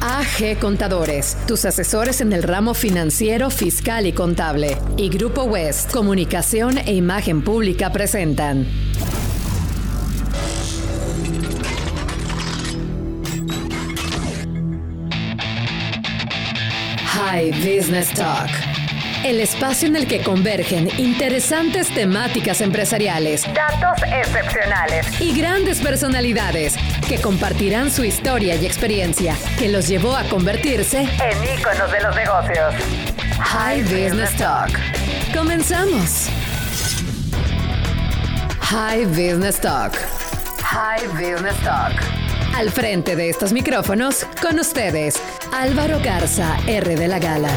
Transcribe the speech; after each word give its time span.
AG 0.00 0.58
Contadores, 0.60 1.36
tus 1.46 1.64
asesores 1.64 2.20
en 2.20 2.32
el 2.32 2.42
ramo 2.42 2.72
financiero, 2.72 3.50
fiscal 3.50 4.06
y 4.06 4.12
contable. 4.12 4.78
Y 4.96 5.08
Grupo 5.08 5.42
West, 5.42 5.90
Comunicación 5.90 6.78
e 6.78 6.94
Imagen 6.94 7.42
Pública 7.42 7.92
presentan. 7.92 8.66
High 17.04 17.50
Business 17.52 18.12
Talk. 18.14 18.50
El 19.24 19.40
espacio 19.40 19.88
en 19.88 19.96
el 19.96 20.06
que 20.06 20.22
convergen 20.22 20.88
interesantes 20.96 21.88
temáticas 21.92 22.60
empresariales, 22.60 23.42
datos 23.52 23.98
excepcionales 24.10 25.20
y 25.20 25.36
grandes 25.36 25.80
personalidades 25.80 26.76
que 27.08 27.18
compartirán 27.20 27.90
su 27.90 28.04
historia 28.04 28.54
y 28.56 28.66
experiencia 28.66 29.34
que 29.58 29.68
los 29.68 29.88
llevó 29.88 30.14
a 30.14 30.24
convertirse 30.24 31.00
en 31.00 31.58
íconos 31.58 31.90
de 31.90 32.00
los 32.02 32.14
negocios. 32.14 32.74
High 33.40 33.82
Business 33.82 34.36
Talk. 34.36 34.70
Comenzamos. 35.34 36.28
High 38.60 39.06
Business 39.06 39.58
Talk. 39.58 39.94
High 40.62 41.08
Business 41.08 41.56
Talk. 41.64 41.94
Al 42.54 42.70
frente 42.70 43.16
de 43.16 43.30
estos 43.30 43.54
micrófonos, 43.54 44.26
con 44.42 44.58
ustedes, 44.58 45.14
Álvaro 45.52 46.00
Garza, 46.02 46.58
R 46.66 46.94
de 46.94 47.08
la 47.08 47.18
Gala. 47.18 47.50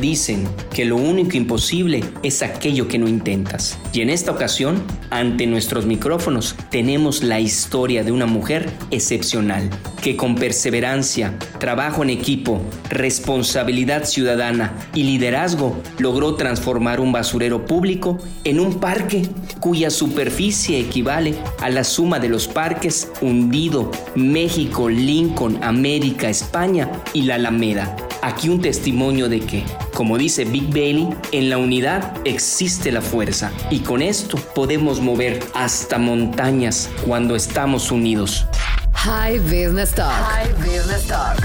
Dicen 0.00 0.46
que 0.72 0.84
lo 0.84 0.96
único 0.96 1.36
imposible 1.36 2.04
es 2.22 2.42
aquello 2.42 2.86
que 2.86 2.98
no 2.98 3.08
intentas. 3.08 3.78
Y 3.92 4.00
en 4.00 4.10
esta 4.10 4.30
ocasión, 4.30 4.80
ante 5.10 5.46
nuestros 5.46 5.86
micrófonos, 5.86 6.54
tenemos 6.70 7.24
la 7.24 7.40
historia 7.40 8.04
de 8.04 8.12
una 8.12 8.26
mujer 8.26 8.70
excepcional, 8.92 9.68
que 10.00 10.16
con 10.16 10.36
perseverancia, 10.36 11.36
trabajo 11.58 12.04
en 12.04 12.10
equipo, 12.10 12.62
responsabilidad 12.90 14.04
ciudadana 14.04 14.72
y 14.94 15.02
liderazgo 15.02 15.82
logró 15.98 16.36
transformar 16.36 17.00
un 17.00 17.10
basurero 17.10 17.66
público 17.66 18.18
en 18.44 18.60
un 18.60 18.78
parque 18.78 19.22
cuya 19.58 19.90
superficie 19.90 20.78
equivale 20.78 21.34
a 21.60 21.70
la 21.70 21.82
suma 21.82 22.20
de 22.20 22.28
los 22.28 22.46
parques 22.46 23.10
Hundido, 23.20 23.90
México, 24.14 24.88
Lincoln, 24.88 25.58
América, 25.62 26.28
España 26.28 26.88
y 27.12 27.22
la 27.22 27.34
Alameda. 27.34 27.96
Aquí 28.20 28.48
un 28.48 28.60
testimonio 28.60 29.28
de 29.28 29.40
que, 29.40 29.64
como 29.94 30.18
dice 30.18 30.44
Big 30.44 30.68
Bailey, 30.68 31.08
en 31.30 31.50
la 31.50 31.58
unidad 31.58 32.14
existe 32.24 32.90
la 32.90 33.00
fuerza 33.00 33.52
y 33.70 33.80
con 33.80 34.02
esto 34.02 34.36
podemos 34.54 35.00
mover 35.00 35.40
hasta 35.54 35.98
montañas 35.98 36.90
cuando 37.06 37.36
estamos 37.36 37.92
unidos. 37.92 38.46
High 38.94 39.38
Business 39.38 39.94
Talk. 39.94 40.10
High 40.10 40.52
Business 40.54 41.06
Talk. 41.06 41.38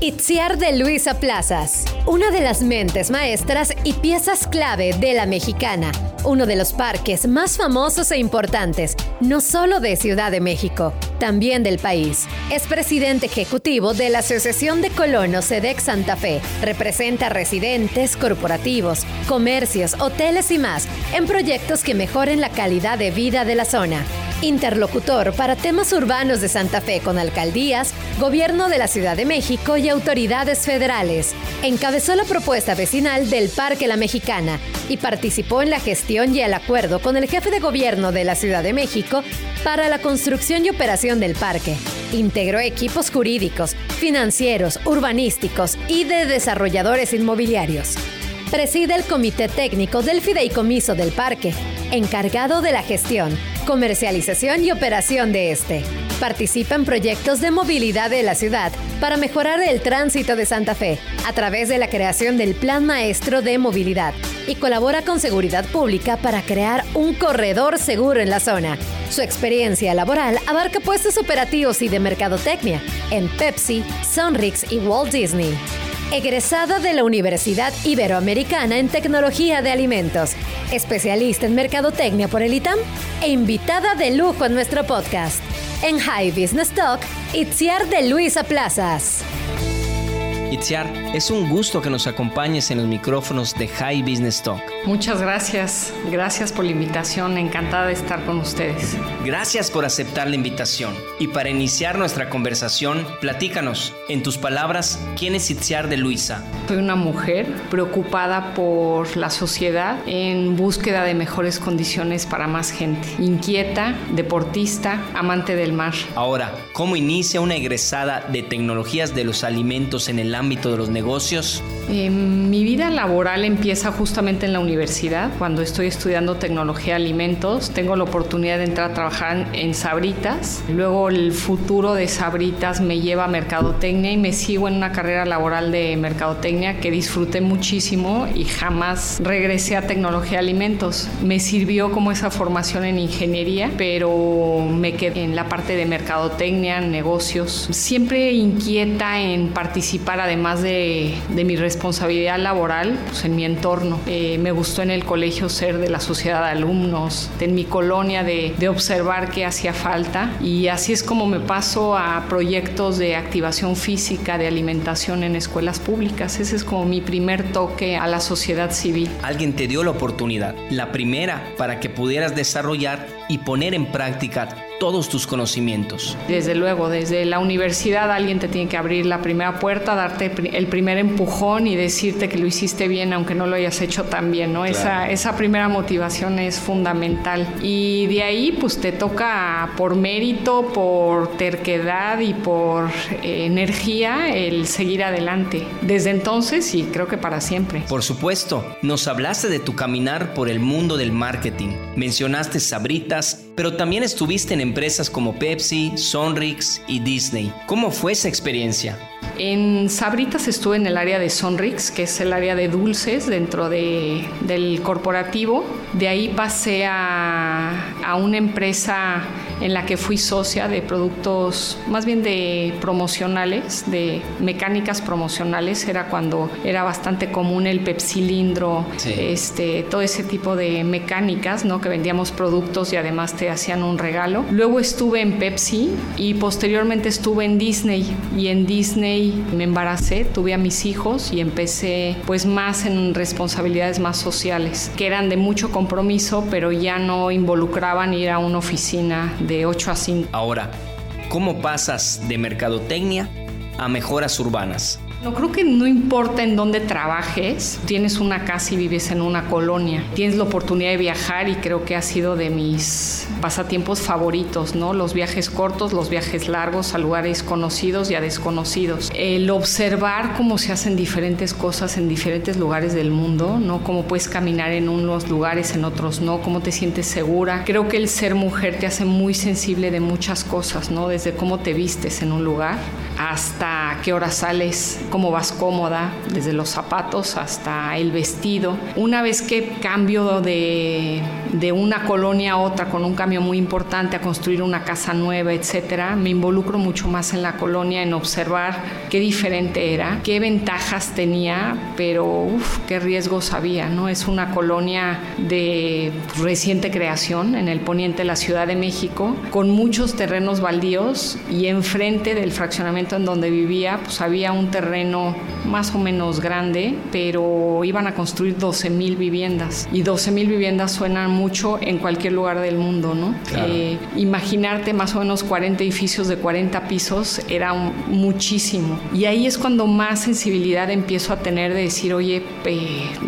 Itziar 0.00 0.58
de 0.58 0.76
Luisa 0.76 1.20
Plazas, 1.20 1.84
una 2.04 2.30
de 2.30 2.40
las 2.40 2.62
mentes 2.62 3.10
maestras 3.10 3.72
y 3.82 3.94
piezas 3.94 4.46
clave 4.46 4.92
de 4.92 5.14
la 5.14 5.24
mexicana, 5.24 5.92
uno 6.24 6.44
de 6.46 6.56
los 6.56 6.72
parques 6.72 7.26
más 7.26 7.56
famosos 7.56 8.10
e 8.10 8.18
importantes, 8.18 8.94
no 9.20 9.40
solo 9.40 9.80
de 9.80 9.96
Ciudad 9.96 10.30
de 10.30 10.40
México, 10.40 10.92
también 11.18 11.62
del 11.62 11.78
país. 11.78 12.26
Es 12.50 12.66
presidente 12.66 13.26
ejecutivo 13.26 13.94
de 13.94 14.10
la 14.10 14.20
Asociación 14.20 14.82
de 14.82 14.90
Colonos 14.90 15.46
SEDEX 15.46 15.84
Santa 15.84 16.16
Fe. 16.16 16.40
Representa 16.62 17.28
residentes, 17.28 18.16
corporativos, 18.16 19.04
comercios, 19.28 19.94
hoteles 19.98 20.50
y 20.50 20.58
más 20.58 20.86
en 21.14 21.26
proyectos 21.26 21.82
que 21.82 21.94
mejoren 21.94 22.40
la 22.40 22.50
calidad 22.50 22.98
de 22.98 23.10
vida 23.10 23.44
de 23.44 23.54
la 23.54 23.64
zona. 23.64 24.04
Interlocutor 24.42 25.32
para 25.32 25.56
temas 25.56 25.92
urbanos 25.94 26.42
de 26.42 26.48
Santa 26.48 26.82
Fe 26.82 27.00
con 27.00 27.18
alcaldías, 27.18 27.94
gobierno 28.20 28.68
de 28.68 28.76
la 28.78 28.86
Ciudad 28.86 29.16
de 29.16 29.24
México 29.24 29.78
y 29.78 29.88
autoridades 29.88 30.66
federales. 30.66 31.34
Encabezó 31.66 32.14
la 32.14 32.22
propuesta 32.22 32.76
vecinal 32.76 33.28
del 33.28 33.48
Parque 33.48 33.88
La 33.88 33.96
Mexicana 33.96 34.60
y 34.88 34.98
participó 34.98 35.62
en 35.62 35.70
la 35.70 35.80
gestión 35.80 36.32
y 36.32 36.40
el 36.40 36.54
acuerdo 36.54 37.00
con 37.00 37.16
el 37.16 37.28
jefe 37.28 37.50
de 37.50 37.58
gobierno 37.58 38.12
de 38.12 38.22
la 38.22 38.36
Ciudad 38.36 38.62
de 38.62 38.72
México 38.72 39.24
para 39.64 39.88
la 39.88 39.98
construcción 39.98 40.64
y 40.64 40.70
operación 40.70 41.18
del 41.18 41.34
parque. 41.34 41.76
Integró 42.12 42.60
equipos 42.60 43.10
jurídicos, 43.10 43.74
financieros, 43.98 44.78
urbanísticos 44.84 45.76
y 45.88 46.04
de 46.04 46.26
desarrolladores 46.26 47.12
inmobiliarios. 47.12 47.96
Preside 48.52 48.94
el 48.94 49.02
comité 49.02 49.48
técnico 49.48 50.02
del 50.02 50.20
fideicomiso 50.20 50.94
del 50.94 51.10
parque, 51.10 51.52
encargado 51.90 52.62
de 52.62 52.70
la 52.70 52.84
gestión, 52.84 53.36
comercialización 53.66 54.64
y 54.64 54.70
operación 54.70 55.32
de 55.32 55.50
este. 55.50 56.05
Participa 56.20 56.74
en 56.74 56.86
proyectos 56.86 57.40
de 57.40 57.50
movilidad 57.50 58.08
de 58.08 58.22
la 58.22 58.34
ciudad 58.34 58.72
para 59.00 59.18
mejorar 59.18 59.60
el 59.62 59.80
tránsito 59.80 60.34
de 60.34 60.46
Santa 60.46 60.74
Fe 60.74 60.98
a 61.26 61.32
través 61.32 61.68
de 61.68 61.76
la 61.76 61.88
creación 61.88 62.38
del 62.38 62.54
Plan 62.54 62.86
Maestro 62.86 63.42
de 63.42 63.58
Movilidad 63.58 64.14
y 64.46 64.54
colabora 64.54 65.02
con 65.02 65.20
Seguridad 65.20 65.66
Pública 65.66 66.16
para 66.16 66.40
crear 66.40 66.84
un 66.94 67.12
corredor 67.14 67.78
seguro 67.78 68.20
en 68.20 68.30
la 68.30 68.40
zona. 68.40 68.78
Su 69.10 69.20
experiencia 69.20 69.92
laboral 69.92 70.38
abarca 70.46 70.80
puestos 70.80 71.18
operativos 71.18 71.82
y 71.82 71.88
de 71.88 72.00
mercadotecnia 72.00 72.80
en 73.10 73.28
Pepsi, 73.28 73.84
Sonrix 74.02 74.72
y 74.72 74.78
Walt 74.78 75.12
Disney 75.12 75.56
egresada 76.12 76.78
de 76.78 76.94
la 76.94 77.04
Universidad 77.04 77.72
Iberoamericana 77.84 78.78
en 78.78 78.88
Tecnología 78.88 79.62
de 79.62 79.72
Alimentos, 79.72 80.32
especialista 80.72 81.46
en 81.46 81.54
Mercadotecnia 81.54 82.28
por 82.28 82.42
el 82.42 82.54
ITAM 82.54 82.78
e 83.22 83.28
invitada 83.28 83.94
de 83.94 84.12
lujo 84.12 84.44
en 84.44 84.54
nuestro 84.54 84.84
podcast. 84.86 85.45
En 85.82 85.98
High 86.00 86.32
Business 86.32 86.70
Talk, 86.70 87.00
Itziar 87.34 87.86
de 87.88 88.08
Luisa 88.08 88.42
Plazas. 88.42 89.22
Itziar, 90.52 90.92
es 91.12 91.32
un 91.32 91.48
gusto 91.48 91.82
que 91.82 91.90
nos 91.90 92.06
acompañes 92.06 92.70
en 92.70 92.78
los 92.78 92.86
micrófonos 92.86 93.52
de 93.54 93.66
High 93.66 94.02
Business 94.02 94.42
Talk. 94.42 94.62
Muchas 94.84 95.20
gracias, 95.20 95.92
gracias 96.12 96.52
por 96.52 96.64
la 96.64 96.70
invitación, 96.70 97.36
encantada 97.36 97.86
de 97.86 97.94
estar 97.94 98.24
con 98.24 98.38
ustedes. 98.38 98.96
Gracias 99.24 99.72
por 99.72 99.84
aceptar 99.84 100.28
la 100.28 100.36
invitación. 100.36 100.94
Y 101.18 101.28
para 101.28 101.50
iniciar 101.50 101.98
nuestra 101.98 102.30
conversación, 102.30 103.04
platícanos, 103.20 103.92
en 104.08 104.22
tus 104.22 104.38
palabras, 104.38 105.00
¿quién 105.18 105.34
es 105.34 105.50
Itziar 105.50 105.88
de 105.88 105.96
Luisa? 105.96 106.44
Soy 106.68 106.76
una 106.76 106.94
mujer 106.94 107.52
preocupada 107.68 108.54
por 108.54 109.16
la 109.16 109.30
sociedad 109.30 109.98
en 110.06 110.54
búsqueda 110.54 111.02
de 111.02 111.14
mejores 111.14 111.58
condiciones 111.58 112.24
para 112.24 112.46
más 112.46 112.70
gente. 112.70 113.08
Inquieta, 113.18 113.96
deportista, 114.12 115.02
amante 115.14 115.56
del 115.56 115.72
mar. 115.72 115.94
Ahora, 116.14 116.52
¿cómo 116.72 116.94
inicia 116.94 117.40
una 117.40 117.56
egresada 117.56 118.20
de 118.30 118.44
tecnologías 118.44 119.12
de 119.12 119.24
los 119.24 119.42
alimentos 119.42 120.08
en 120.08 120.20
el 120.20 120.35
ámbito 120.36 120.70
de 120.70 120.76
los 120.76 120.88
negocios? 120.88 121.62
Eh, 121.88 122.10
mi 122.10 122.64
vida 122.64 122.90
laboral 122.90 123.44
empieza 123.44 123.92
justamente 123.92 124.46
en 124.46 124.52
la 124.52 124.58
universidad, 124.58 125.30
cuando 125.38 125.62
estoy 125.62 125.86
estudiando 125.86 126.34
tecnología 126.34 126.94
de 126.94 127.04
alimentos. 127.04 127.70
Tengo 127.70 127.94
la 127.94 128.04
oportunidad 128.04 128.58
de 128.58 128.64
entrar 128.64 128.90
a 128.90 128.94
trabajar 128.94 129.46
en 129.52 129.72
Sabritas. 129.74 130.64
Luego 130.68 131.08
el 131.08 131.32
futuro 131.32 131.94
de 131.94 132.08
Sabritas 132.08 132.80
me 132.80 133.00
lleva 133.00 133.24
a 133.24 133.28
mercadotecnia 133.28 134.10
y 134.10 134.16
me 134.16 134.32
sigo 134.32 134.66
en 134.66 134.74
una 134.74 134.90
carrera 134.90 135.24
laboral 135.26 135.70
de 135.70 135.96
mercadotecnia 135.96 136.80
que 136.80 136.90
disfruté 136.90 137.40
muchísimo 137.40 138.26
y 138.34 138.44
jamás 138.44 139.20
regresé 139.22 139.76
a 139.76 139.86
tecnología 139.86 140.32
de 140.32 140.38
alimentos. 140.38 141.08
Me 141.22 141.38
sirvió 141.38 141.92
como 141.92 142.10
esa 142.10 142.30
formación 142.30 142.84
en 142.84 142.98
ingeniería, 142.98 143.70
pero 143.78 144.66
me 144.68 144.94
quedé 144.94 145.22
en 145.22 145.36
la 145.36 145.48
parte 145.48 145.76
de 145.76 145.86
mercadotecnia, 145.86 146.80
negocios. 146.80 147.68
Siempre 147.70 148.32
inquieta 148.32 149.20
en 149.20 149.48
participar 149.48 150.20
además 150.26 150.62
de, 150.62 151.14
mi 151.30 151.56
responsabilidad 151.56 152.38
laboral 152.38 152.98
pues, 153.06 153.24
en 153.24 153.36
mi 153.36 153.44
entorno. 153.44 154.00
Eh, 154.06 154.38
me 154.38 154.52
gustó 154.52 154.82
en 154.82 154.90
el 154.90 155.04
colegio 155.04 155.48
ser 155.48 155.78
de 155.78 155.88
la 155.88 156.00
sociedad 156.00 156.42
de 156.44 156.50
alumnos, 156.50 157.30
en 157.40 157.54
mi 157.54 157.64
colonia 157.64 158.22
de, 158.22 158.54
de 158.58 158.68
observar 158.68 159.30
qué 159.30 159.44
hacía 159.44 159.72
falta 159.72 160.30
y 160.42 160.68
así 160.68 160.92
es 160.92 161.02
como 161.02 161.26
me 161.26 161.40
paso 161.40 161.96
a 161.96 162.24
proyectos 162.28 162.98
de 162.98 163.16
activación 163.16 163.76
física, 163.76 164.38
de 164.38 164.46
alimentación 164.46 165.22
en 165.22 165.36
escuelas 165.36 165.78
públicas. 165.78 166.40
Ese 166.40 166.56
es 166.56 166.64
como 166.64 166.84
mi 166.84 167.00
primer 167.00 167.52
toque 167.52 167.96
a 167.96 168.06
la 168.06 168.20
sociedad 168.20 168.72
civil. 168.72 169.08
Alguien 169.22 169.54
te 169.54 169.68
dio 169.68 169.84
la 169.84 169.90
oportunidad, 169.90 170.54
la 170.70 170.92
primera, 170.92 171.42
para 171.56 171.80
que 171.80 171.88
pudieras 171.88 172.34
desarrollar 172.34 173.06
y 173.28 173.38
poner 173.38 173.74
en 173.74 173.86
práctica 173.86 174.48
todos 174.78 175.08
tus 175.08 175.26
conocimientos. 175.26 176.16
Desde 176.28 176.54
luego, 176.54 176.88
desde 176.88 177.24
la 177.24 177.38
universidad 177.38 178.10
alguien 178.10 178.38
te 178.38 178.48
tiene 178.48 178.68
que 178.68 178.76
abrir 178.76 179.06
la 179.06 179.22
primera 179.22 179.58
puerta, 179.58 179.94
darte 179.94 180.32
el 180.56 180.66
primer 180.66 180.98
empujón 180.98 181.66
y 181.66 181.76
decirte 181.76 182.28
que 182.28 182.38
lo 182.38 182.46
hiciste 182.46 182.88
bien 182.88 183.12
aunque 183.12 183.34
no 183.34 183.46
lo 183.46 183.56
hayas 183.56 183.80
hecho 183.80 184.04
tan 184.04 184.30
bien, 184.30 184.52
¿no? 184.52 184.64
Esa, 184.64 185.10
esa 185.10 185.36
primera 185.36 185.68
motivación 185.68 186.38
es 186.38 186.58
fundamental. 186.58 187.46
Y 187.62 188.06
de 188.06 188.22
ahí 188.22 188.52
pues 188.52 188.80
te 188.80 188.92
toca 188.92 189.70
por 189.76 189.96
mérito, 189.96 190.72
por 190.72 191.36
terquedad 191.36 192.20
y 192.20 192.34
por 192.34 192.90
eh, 193.22 193.46
energía 193.46 194.34
el 194.34 194.66
seguir 194.66 195.04
adelante. 195.04 195.66
Desde 195.82 196.10
entonces 196.10 196.74
y 196.74 196.84
creo 196.84 197.08
que 197.08 197.18
para 197.18 197.40
siempre. 197.40 197.82
Por 197.88 198.02
supuesto, 198.02 198.64
nos 198.82 199.08
hablaste 199.08 199.48
de 199.48 199.58
tu 199.58 199.74
caminar 199.74 200.34
por 200.34 200.48
el 200.48 200.60
mundo 200.60 200.96
del 200.96 201.12
marketing. 201.12 201.70
Mencionaste 201.96 202.60
Sabritas 202.60 203.45
pero 203.56 203.74
también 203.74 204.02
estuviste 204.02 204.54
en 204.54 204.60
empresas 204.60 205.10
como 205.10 205.34
Pepsi, 205.34 205.92
Sonrix 205.96 206.82
y 206.86 207.00
Disney. 207.00 207.52
¿Cómo 207.66 207.90
fue 207.90 208.12
esa 208.12 208.28
experiencia? 208.28 208.96
En 209.38 209.90
Sabritas 209.90 210.46
estuve 210.46 210.76
en 210.76 210.86
el 210.86 210.96
área 210.96 211.18
de 211.18 211.28
Sonrix, 211.28 211.90
que 211.90 212.04
es 212.04 212.20
el 212.20 212.32
área 212.32 212.54
de 212.54 212.68
dulces 212.68 213.26
dentro 213.26 213.68
del 213.68 214.80
corporativo. 214.82 215.64
De 215.94 216.08
ahí 216.08 216.28
pasé 216.28 216.86
a, 216.86 217.94
a 218.04 218.14
una 218.16 218.36
empresa 218.36 219.22
en 219.60 219.74
la 219.74 219.86
que 219.86 219.96
fui 219.96 220.18
socia 220.18 220.68
de 220.68 220.82
productos, 220.82 221.78
más 221.88 222.04
bien 222.04 222.22
de 222.22 222.74
promocionales, 222.80 223.90
de 223.90 224.22
mecánicas 224.40 225.00
promocionales. 225.00 225.86
Era 225.88 226.08
cuando 226.08 226.50
era 226.64 226.82
bastante 226.82 227.30
común 227.30 227.66
el 227.66 227.80
pepsilindro, 227.80 228.86
este, 229.06 229.84
todo 229.84 230.02
ese 230.02 230.22
tipo 230.24 230.56
de 230.56 230.84
mecánicas, 230.84 231.64
¿no? 231.64 231.80
Que 231.80 231.88
vendíamos 231.88 232.32
productos 232.32 232.92
y 232.92 232.96
además 232.96 233.34
te 233.34 233.50
hacían 233.50 233.82
un 233.82 233.98
regalo. 233.98 234.44
Luego 234.50 234.80
estuve 234.80 235.20
en 235.20 235.38
Pepsi 235.38 235.90
y 236.16 236.34
posteriormente 236.34 237.08
estuve 237.08 237.44
en 237.44 237.58
Disney. 237.58 238.06
Y 238.36 238.48
en 238.48 238.66
Disney 238.66 239.44
me 239.54 239.64
embaracé, 239.64 240.24
tuve 240.24 240.54
a 240.54 240.58
mis 240.58 240.84
hijos 240.86 241.32
y 241.32 241.40
empecé 241.40 242.16
pues 242.26 242.46
más 242.46 242.86
en 242.86 243.14
responsabilidades 243.14 243.98
más 243.98 244.16
sociales, 244.16 244.90
que 244.96 245.06
eran 245.06 245.28
de 245.28 245.36
mucho 245.36 245.70
compromiso, 245.70 246.44
pero 246.50 246.72
ya 246.72 246.98
no 246.98 247.30
involucraban 247.30 248.14
ir 248.14 248.30
a 248.30 248.38
una 248.38 248.58
oficina 248.58 249.34
de 249.46 249.66
8 249.66 249.90
a 249.90 249.96
5. 249.96 250.28
Ahora, 250.32 250.70
¿cómo 251.28 251.60
pasas 251.60 252.28
de 252.28 252.38
mercadotecnia 252.38 253.28
a 253.78 253.88
mejoras 253.88 254.38
urbanas? 254.40 254.98
No 255.22 255.32
creo 255.32 255.50
que 255.50 255.64
no 255.64 255.86
importa 255.86 256.42
en 256.42 256.56
dónde 256.56 256.78
trabajes, 256.78 257.80
tienes 257.86 258.18
una 258.18 258.44
casa 258.44 258.74
y 258.74 258.76
vives 258.76 259.10
en 259.10 259.22
una 259.22 259.48
colonia, 259.48 260.04
tienes 260.14 260.36
la 260.36 260.44
oportunidad 260.44 260.90
de 260.90 260.98
viajar 260.98 261.48
y 261.48 261.54
creo 261.56 261.84
que 261.84 261.96
ha 261.96 262.02
sido 262.02 262.36
de 262.36 262.50
mis 262.50 263.26
pasatiempos 263.40 264.00
favoritos, 264.02 264.74
¿no? 264.74 264.92
Los 264.92 265.14
viajes 265.14 265.48
cortos, 265.48 265.94
los 265.94 266.10
viajes 266.10 266.48
largos 266.48 266.94
a 266.94 266.98
lugares 266.98 267.42
conocidos 267.42 268.10
y 268.10 268.14
a 268.14 268.20
desconocidos. 268.20 269.10
El 269.14 269.48
observar 269.50 270.34
cómo 270.36 270.58
se 270.58 270.72
hacen 270.72 270.96
diferentes 270.96 271.54
cosas 271.54 271.96
en 271.96 272.08
diferentes 272.08 272.58
lugares 272.58 272.92
del 272.92 273.10
mundo, 273.10 273.58
¿no? 273.58 273.82
Cómo 273.82 274.04
puedes 274.04 274.28
caminar 274.28 274.72
en 274.72 274.88
unos 274.88 275.30
lugares, 275.30 275.74
en 275.74 275.86
otros 275.86 276.20
no, 276.20 276.42
cómo 276.42 276.60
te 276.60 276.72
sientes 276.72 277.06
segura. 277.06 277.62
Creo 277.64 277.88
que 277.88 277.96
el 277.96 278.08
ser 278.08 278.34
mujer 278.34 278.78
te 278.78 278.86
hace 278.86 279.06
muy 279.06 279.32
sensible 279.32 279.90
de 279.90 280.00
muchas 280.00 280.44
cosas, 280.44 280.90
¿no? 280.90 281.08
Desde 281.08 281.32
cómo 281.32 281.58
te 281.58 281.72
vistes 281.72 282.20
en 282.20 282.32
un 282.32 282.44
lugar 282.44 282.76
hasta 283.18 283.98
qué 284.04 284.12
hora 284.12 284.30
sales 284.30 284.98
cómo 285.10 285.30
vas 285.30 285.52
cómoda, 285.52 286.12
desde 286.32 286.52
los 286.52 286.68
zapatos 286.68 287.36
hasta 287.36 287.96
el 287.96 288.12
vestido. 288.12 288.76
Una 288.96 289.22
vez 289.22 289.42
que 289.42 289.68
cambio 289.80 290.40
de, 290.40 291.22
de 291.52 291.72
una 291.72 292.04
colonia 292.04 292.52
a 292.52 292.56
otra 292.58 292.86
con 292.86 293.04
un 293.04 293.14
cambio 293.14 293.40
muy 293.40 293.58
importante 293.58 294.16
a 294.16 294.20
construir 294.20 294.62
una 294.62 294.84
casa 294.84 295.14
nueva, 295.14 295.52
etcétera, 295.52 296.16
me 296.16 296.30
involucro 296.30 296.78
mucho 296.78 297.08
más 297.08 297.32
en 297.32 297.42
la 297.42 297.56
colonia, 297.56 298.02
en 298.02 298.14
observar 298.14 298.82
qué 299.10 299.20
diferente 299.20 299.94
era, 299.94 300.20
qué 300.22 300.40
ventajas 300.40 301.14
tenía, 301.14 301.92
pero 301.96 302.48
qué 302.88 302.98
riesgos 302.98 303.52
había, 303.52 303.88
¿no? 303.88 304.08
Es 304.08 304.26
una 304.26 304.50
colonia 304.50 305.20
de 305.38 306.12
reciente 306.38 306.90
creación 306.90 307.54
en 307.54 307.68
el 307.68 307.80
poniente 307.80 308.18
de 308.18 308.24
la 308.24 308.36
Ciudad 308.36 308.66
de 308.66 308.76
México, 308.76 309.36
con 309.50 309.70
muchos 309.70 310.14
terrenos 310.16 310.60
baldíos 310.60 311.38
y 311.50 311.66
enfrente 311.66 312.34
del 312.34 312.52
fraccionamiento 312.52 313.16
en 313.16 313.24
donde 313.24 313.50
vivía, 313.50 314.00
pues 314.02 314.20
había 314.20 314.52
un 314.52 314.70
terreno 314.70 314.95
más 315.04 315.94
o 315.94 315.98
menos 315.98 316.40
grande, 316.40 316.96
pero 317.12 317.84
iban 317.84 318.06
a 318.06 318.14
construir 318.14 318.56
12 318.56 318.90
mil 318.90 319.16
viviendas. 319.16 319.88
Y 319.92 320.02
12 320.02 320.30
mil 320.30 320.48
viviendas 320.48 320.92
suenan 320.92 321.30
mucho 321.30 321.78
en 321.80 321.98
cualquier 321.98 322.32
lugar 322.32 322.60
del 322.60 322.76
mundo, 322.76 323.14
¿no? 323.14 323.34
Eh, 323.56 323.98
imaginarte 324.16 324.92
más 324.92 325.14
o 325.14 325.20
menos 325.20 325.42
40 325.42 325.82
edificios 325.82 326.28
de 326.28 326.36
40 326.36 326.88
pisos 326.88 327.40
era 327.48 327.72
muchísimo. 327.74 328.98
Y 329.12 329.24
ahí 329.24 329.46
es 329.46 329.58
cuando 329.58 329.86
más 329.86 330.20
sensibilidad 330.20 330.90
empiezo 330.90 331.32
a 331.32 331.36
tener 331.36 331.74
de 331.74 331.82
decir, 331.82 332.14
oye, 332.14 332.42